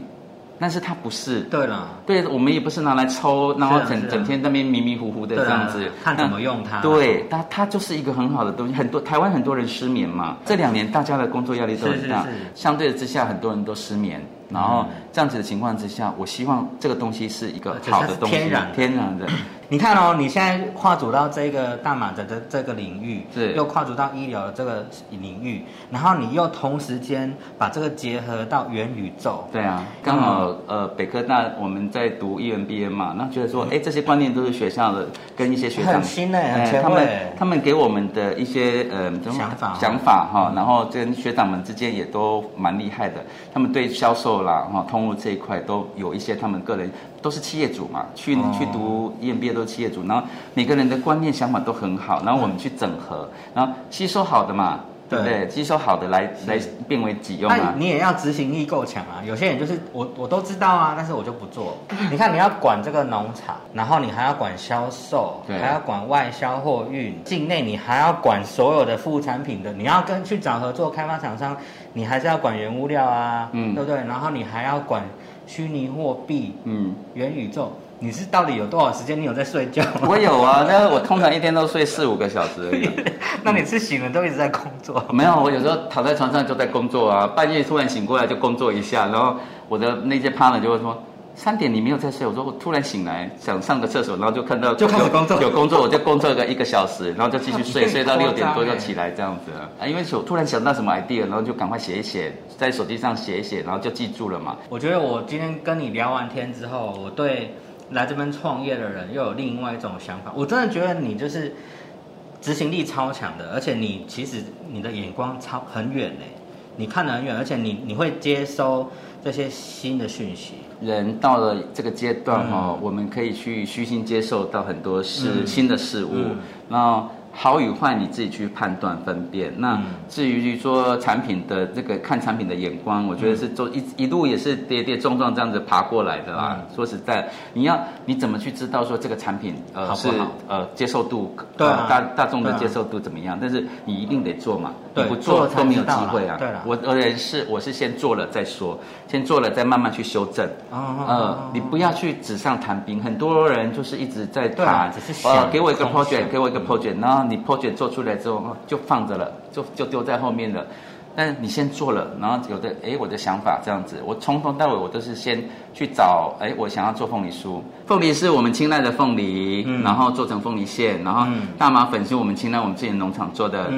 [0.58, 1.40] 但是它不是。
[1.44, 8.74] 对了，对，我们也不是拿来抽，然后整、啊啊整天在那边迷迷糊糊的这样子，看怎么用它对，它它就是一个很好的东西。
[8.74, 14.22] 很多台湾很多人失眠嘛，这两年大家的工作压力都很大，是是是相对之下很多人都失眠。
[14.50, 18.74] 然后这样子的情况之下，我希望这个东西是一个好的东西，天然的。
[18.74, 19.26] 天然的。
[19.70, 23.52] 你看哦，你现在跨足到这个大马的这这个领域，是。
[23.52, 35.06] 又跨足到医疗的这个领域，然后你又同时间把这个结合到元宇宙，对啊，刚好呃北科大我们在读 E EMBA 嘛，那觉得说，哎，这些观念都是学校的
[35.36, 36.78] 跟一些学长很新欸很前卫。
[36.78, 37.08] 哎他们
[37.40, 39.74] 他们给我们的一些呃想法。
[39.78, 46.90] 想法哈，然后跟学长们之间也都蛮厉害的，他们对销售啦哈通路这一块都有一些他们个人
[47.20, 54.80] 都是企业主嘛，去哦去读 E EMBA 都是企业主，然后每个人的观念想法都很好，然后我们去整合，然后吸收好的嘛。
[55.08, 55.50] 对不对对？
[55.50, 57.74] 吸收好的来来变为己用那啊！
[57.76, 59.22] 你也要执行力够强啊。
[59.24, 61.76] 有些人就是我我都知道啊，但是我就不做。
[62.10, 71.56] 你看，你要管这个农场，然后你还要管销售，对还要管外销货运，境内你还要管所有的副产品的，你要跟去找合作开发厂商，
[71.94, 73.96] 你还是要管原物料啊，嗯对不对？
[74.06, 75.02] 然后你还要管
[75.46, 77.72] 虚拟货币、嗯，元宇宙。
[78.00, 79.20] 你是到底有多少时间？
[79.20, 80.02] 你有在睡觉吗？
[80.08, 82.88] 我有啊， 但是我通常一天都睡四五个小时而已。
[83.42, 85.04] 那你是醒了都一直在工作？
[85.10, 89.36] 没有，我有时候躺在床上就在工作啊，半夜突然醒过来就工作一下，然后
[89.68, 91.02] 我的那些 partner 就会说。
[91.34, 104.56] 三点你没有在睡，我说我突然醒来想上个厕所，然后就看到就开始有工作有工作我就工作个一个小时，然后就继续 睡，睡到六点多就起来这样子啊，因为手突然想到什么 idea，然后就赶快写一写，在手机上写一写，然后就记住了嘛。
[104.68, 107.54] 我觉得我今天跟你聊完天之后，我对
[107.90, 110.32] 来这边创业的人又有另外一种想法。
[110.34, 111.54] 我真的觉得你就是
[112.40, 116.24] 执行力超强的，而且你其实你的眼光超很远呢，
[116.76, 118.90] 你看得很远，而且你你会接收
[119.24, 120.54] 这些新的讯息。
[120.80, 126.36] 人到了这个阶段哦，我们可以去虚心接受到很多事、嗯新的事物，嗯
[126.68, 127.08] 然后
[127.40, 129.52] 好与坏你自己去判断分辨。
[129.56, 136.58] 那嗯至于说产品的这个看产品的眼光，我觉得是做一一路也是跌跌撞撞这样子爬过来的啦。
[136.74, 143.38] 说实在，你要你怎么去知道说这个产品呃是好不好呃接受度对啊呃大大众的接受度怎么样？
[143.40, 146.40] 但是你一定得做嘛，你不做都没有机会啊。
[146.64, 148.76] 我我人是我是先做了再说，
[149.06, 150.44] 先做了再慢慢去修正。
[150.70, 160.66] 哦呃，你不要去纸上谈兵，很多人就是一直在谈只是，想呃，给我一个 project，给我一个 project，然后你 project 做出来之后哦就放着了，就就丢在后面了。
[161.16, 165.42] 但你先做了，然后有的哎，我的想法这样子，我从头到尾我都是先
[165.74, 169.82] 去找，哎，我想要做凤梨酥，凤梨是我们青睐的凤梨，嗯。
[169.82, 171.48] 然后做成凤梨馅，然后嗯。
[171.58, 173.68] 大麻粉是我们青睐我们自己农场做的，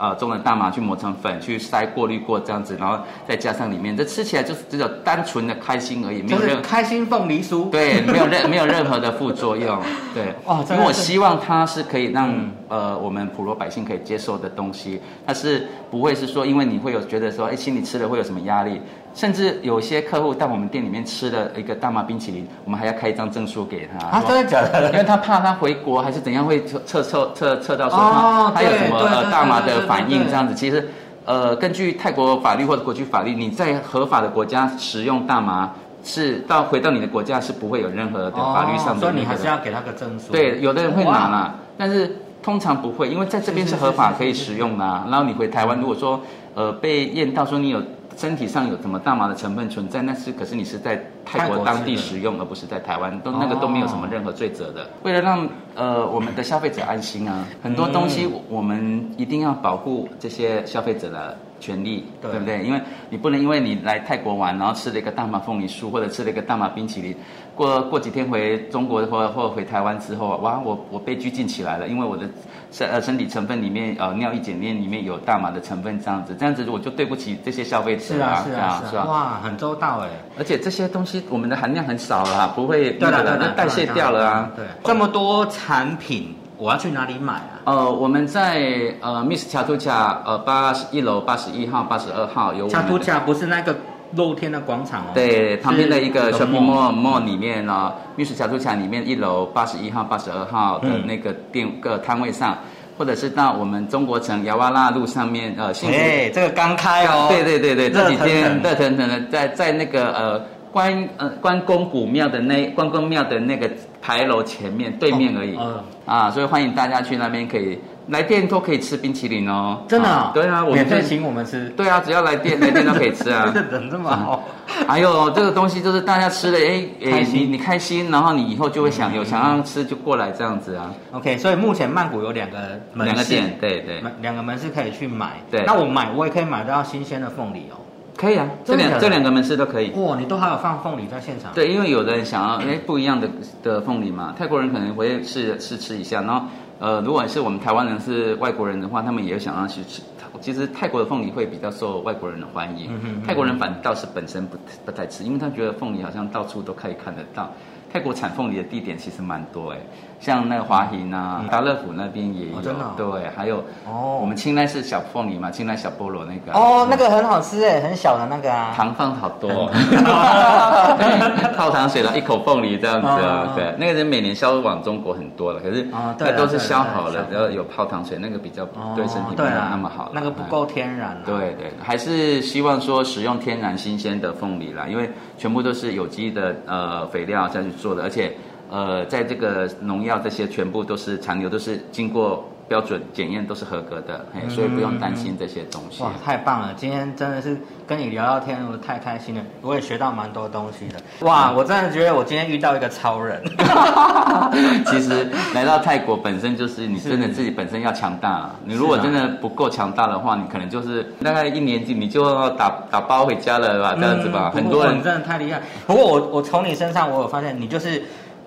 [0.00, 2.98] 呃种的大麻去磨成粉，去筛过滤过这样子，然后
[3.28, 9.78] 再加上里面，这吃起来就是只有单纯的开心而已，没有任何开心凤梨酥，对，没有任没有任何的副作用，
[10.14, 10.34] 对，
[10.70, 12.50] 因为我希望它是可以让、嗯。
[12.70, 18.80] 呃我们普罗百姓可以接受的东西，它是不会是说因为你会有觉得说，哎，心里吃了会有什么压力，
[19.14, 24.90] 甚至有些客户到我们店里面吃了一个大麻冰淇淋，我们还要开一张证书给他，啊，真的假的？
[24.92, 30.88] 因为他怕他回国还是怎样会测测测测测到说哦他他有什么呃大麻的反应对这样子，其实
[31.24, 40.32] 呃根据泰国法律或者国际法律，你在合法的国家使用大麻是到回到你的国家是不会有任何的法律上的、哦所以你还是要给他个证书。
[40.32, 45.06] 对，有的人会拿哇啦，但是通常不会，因为在这边是合法可以使用的、啊。
[45.10, 46.18] 然后你回台湾，如果说
[46.54, 47.82] 呃被验到说你有
[48.20, 54.86] 身体上有什么大麻的成分存在，那是可是你是在泰国当地使用，而不是在台湾，都那个都没有什么任何罪责的。
[55.04, 61.34] 为了让呃我们的消费者安心啊，很多东西我们一定要保护这些消费者的。
[61.60, 62.32] 权利，对。
[62.32, 62.64] 不对？
[62.64, 62.80] 因为
[63.10, 67.14] 你不能因为你来泰国玩，然后吃了一个大麻凤梨酥，或者吃了一个大麻冰淇淋，
[67.54, 72.28] 过过几天回中国或或回台湾之后，哇，我我被拘禁起来了，因为我的
[72.72, 80.08] 身呃身体成分里面呃尿液检验里面有大麻的成分，这样子，这样子我就对不起这些消费者啊，是啊，是啊，哇，很周到哎，
[80.38, 86.34] 而且这些东西我们的含量很少啦，不会对了，那代谢掉了啊，对，这么多产品。
[86.60, 87.56] 我要去哪里买啊？
[87.64, 92.68] 呃，我们在呃 Miss 恰图恰呃八十一楼八十一号八十二号有。
[92.68, 93.74] 恰图恰不是那个
[94.12, 95.06] 露天的广场哦。
[95.14, 102.58] 对，旁边的一个 shopping mall mall 里面呢，Miss 恰图恰里面一楼八十一号八十二号的那个店个摊位上，
[102.98, 105.72] 或者是到我们中国城雅瓦拉路上面呃。
[105.72, 107.28] 幸福哎，这个刚开哦。
[107.30, 110.38] 对对对对，这几天热腾腾的，在在那个呃
[110.70, 113.66] 关呃关公古庙的那关公庙的那个。
[114.00, 115.58] 牌楼前面对面而已，
[116.06, 117.78] 啊，所以欢迎大家去那边可以
[118.08, 124.42] 来店都可以吃冰淇淋哦，真的，对啊，免费请我们吃，对啊，只要来店来店都可以吃啊，人这么好，
[124.88, 137.76] 还有这个东西就是大家吃了，哎哎，你你开心，然后你以后就会想有想要吃就过来这样子啊，OK，所以目前曼谷有两个两个店，对对，两个门市可以去买，对，那我买我也可以买到新鲜的凤梨哦。
[138.20, 139.90] 可以啊，这两这两个门市都可以。
[139.92, 141.50] 哇，你都还有放凤梨在现场？
[141.54, 143.26] 对，因为有的人想要哎不一样的
[143.62, 146.46] 的凤梨嘛，泰国人可能会试试吃一下，然后
[146.78, 150.02] 呃，如果是我们台湾人是外国人的话，他们也想要去吃。
[150.42, 152.90] 其实泰国的凤梨会比较受外国人的欢迎，
[153.26, 157.50] 泰国人反倒是本身不不太吃，因为他觉得凤梨好像到处都可以看得到。
[157.92, 159.78] 泰国产凤梨的地点其实蛮多哎，
[160.20, 162.60] 像那个华亭啊、达乐府那边也有，
[162.96, 166.52] 对，还有哦，我们青奈是小凤梨嘛，青奈小菠萝那个。
[166.56, 169.68] 哦，那个很好吃哎，很小的那个啊，糖放好多，
[171.56, 178.64] 泡糖水了一口凤梨这样子啊，对，那个人每年销往中国很多了，可是那都是削好了，然后有泡糖水，那个比较
[178.94, 181.16] 对身体没有那么好，那个不够天然。
[181.24, 187.70] 对对，还是希望说使用天然新鲜的凤梨啦，因为全部都是有机的呃肥料再去。
[187.80, 188.36] 做的，而且，
[188.70, 196.04] 呃，在这个农药这些全部都是残留，都是经过标准检验，都是合格的，嘿，所以不用担心这些东西。
[196.04, 196.72] 哇，太棒了！
[196.76, 201.26] 今天真的是跟你聊聊天，我太开心了，我也学到蛮多东西的。
[201.26, 203.42] 哇，我真的觉得我今天遇到一个超人。
[204.86, 214.52] 其实来到泰国本身就是你真的自己本身要强大，你如果真的不够强大的话，你可能就是大概一年级你就要打打包回家了吧，这样子吧。
[214.54, 215.60] 很多人真的太厉害。
[215.88, 218.00] 不过我我从你身上我有发现，你就是。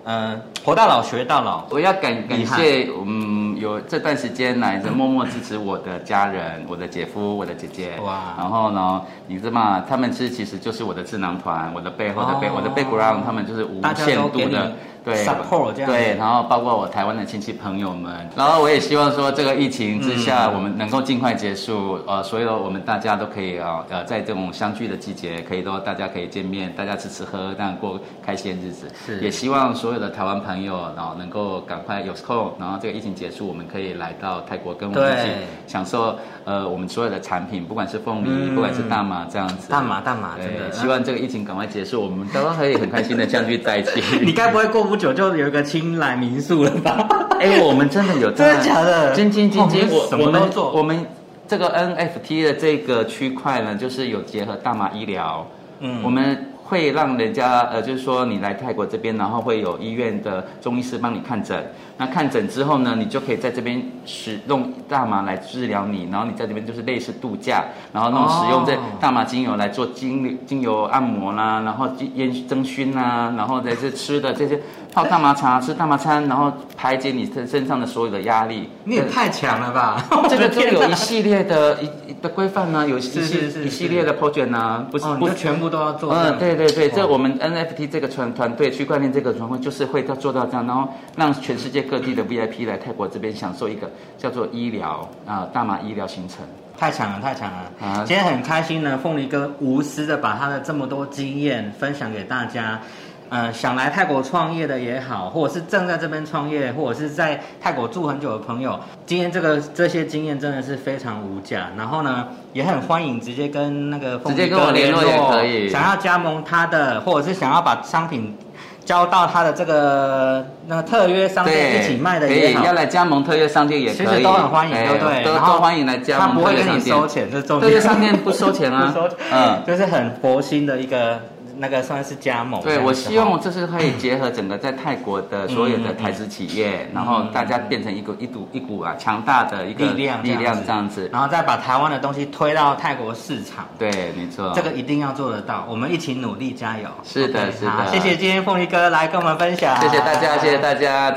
[0.06, 1.66] 嗯，活到老学到老。
[1.70, 7.94] 我要感感谢，嗯，有这段时间来着默默支持我的家人， 我的姐夫，我的姐姐。
[8.04, 8.34] 哇。
[8.38, 9.84] 然后呢，你知道吗？
[9.88, 14.74] 他们是其实就是我的智囊团，我的背后的背，我的 background，他们就是无限度的。
[15.04, 15.26] 对，
[15.86, 28.88] 对，然后包括我台湾的亲戚朋友们，然后我也希望说这个疫情之下，我们能够尽快结束，呃，所有我们大家都可以啊，呃，在这种相聚的季节，可以都大家可以见面，大家吃吃喝喝，这样过开心日子。
[29.06, 35.32] 是，也希望所有的台湾朋友，然后能够赶快有空，然后这个疫情结束，我们可以来到泰国跟我们一起
[35.68, 39.68] 享受，呃，我们所有的产品，不管是凤梨，不管是大麻这样子。
[39.68, 44.02] 大麻，大麻，对，希望这个疫情赶快结束，我们都可以很开心的相聚在一起。
[44.24, 44.93] 你该不会过？
[44.94, 47.08] 不久就有一个青来民宿了吧？
[47.40, 49.12] 哎，我们真的有 真的假的？
[49.16, 50.42] 真真真真，我我们
[50.76, 51.04] 我们
[51.48, 55.48] 这个 NFT 的这个区块呢，就是有结合大马医疗。
[55.80, 56.53] 嗯，我们。
[56.64, 61.72] 会让人家呃，就是说你来泰国这边，然后会有医院的中医师帮你看诊。
[61.96, 74.60] 那看诊之后呢，你就可以在这边使用大麻来治疗你，然后你在这边就是类似度假，然后那种使用这大麻精油来做精精油按摩啦，然后烟蒸熏啊，然后在这吃的这些
[74.92, 78.70] 泡大麻茶、吃大麻餐，然后排解你身身上的所有的压力。
[78.86, 80.04] 你也太强了吧！
[80.28, 83.20] 这个都有一系列的一的规范呢，有一系
[83.64, 86.12] 一系列的 project 呢，不是不是全部都要做。
[86.12, 86.68] 嗯，对对。
[86.68, 96.40] 对对，这我们 NFT 这个团团队区块链这个团队就是会要做到这样，然后让全世界各地的 VIP 来泰国这边享受一个叫做医疗啊大马医疗行程。
[96.76, 97.72] 太强了，太强了！
[97.80, 102.82] 啊，今天很开心呢，凤梨哥无私的把他的这么多经验分享给大家。
[103.34, 111.70] 呃，想来泰国创业的也好，或者是正在这边创业，或者是在泰国住很久的朋友，今天这个这些经验真的是非常无价。
[111.76, 118.38] 然后呢，也很欢迎直接跟那个直接跟我联络也可以，想要加盟他的，或者是想要把商品
[118.86, 125.24] 交到他的这个那个特约商店一起卖的可也好以要，来加盟特约商店也可以，其实都很欢迎，对不对？
[125.24, 127.08] 都然后都欢迎来加盟他不会特约商店跟你收。
[127.08, 127.74] 钱，这是重特点。
[127.74, 131.20] 约商店不收钱啊 不收钱，嗯就是很佛心的一个
[131.58, 141.10] 那个算是加盟对，我希望这是可以结合整个在泰国的所有的台资企业，然后大家变成一股一股一股啊强大的一个力量力量这样子。
[141.12, 143.68] 然后再把台湾的东西推到泰国市场。
[143.78, 144.52] 对，没错。
[144.56, 146.88] 这个一定要做得到，我们一起努力加油。
[147.04, 151.12] 是的是的谢谢今天凤仪哥来跟我们分享，谢谢大家，谢谢大家。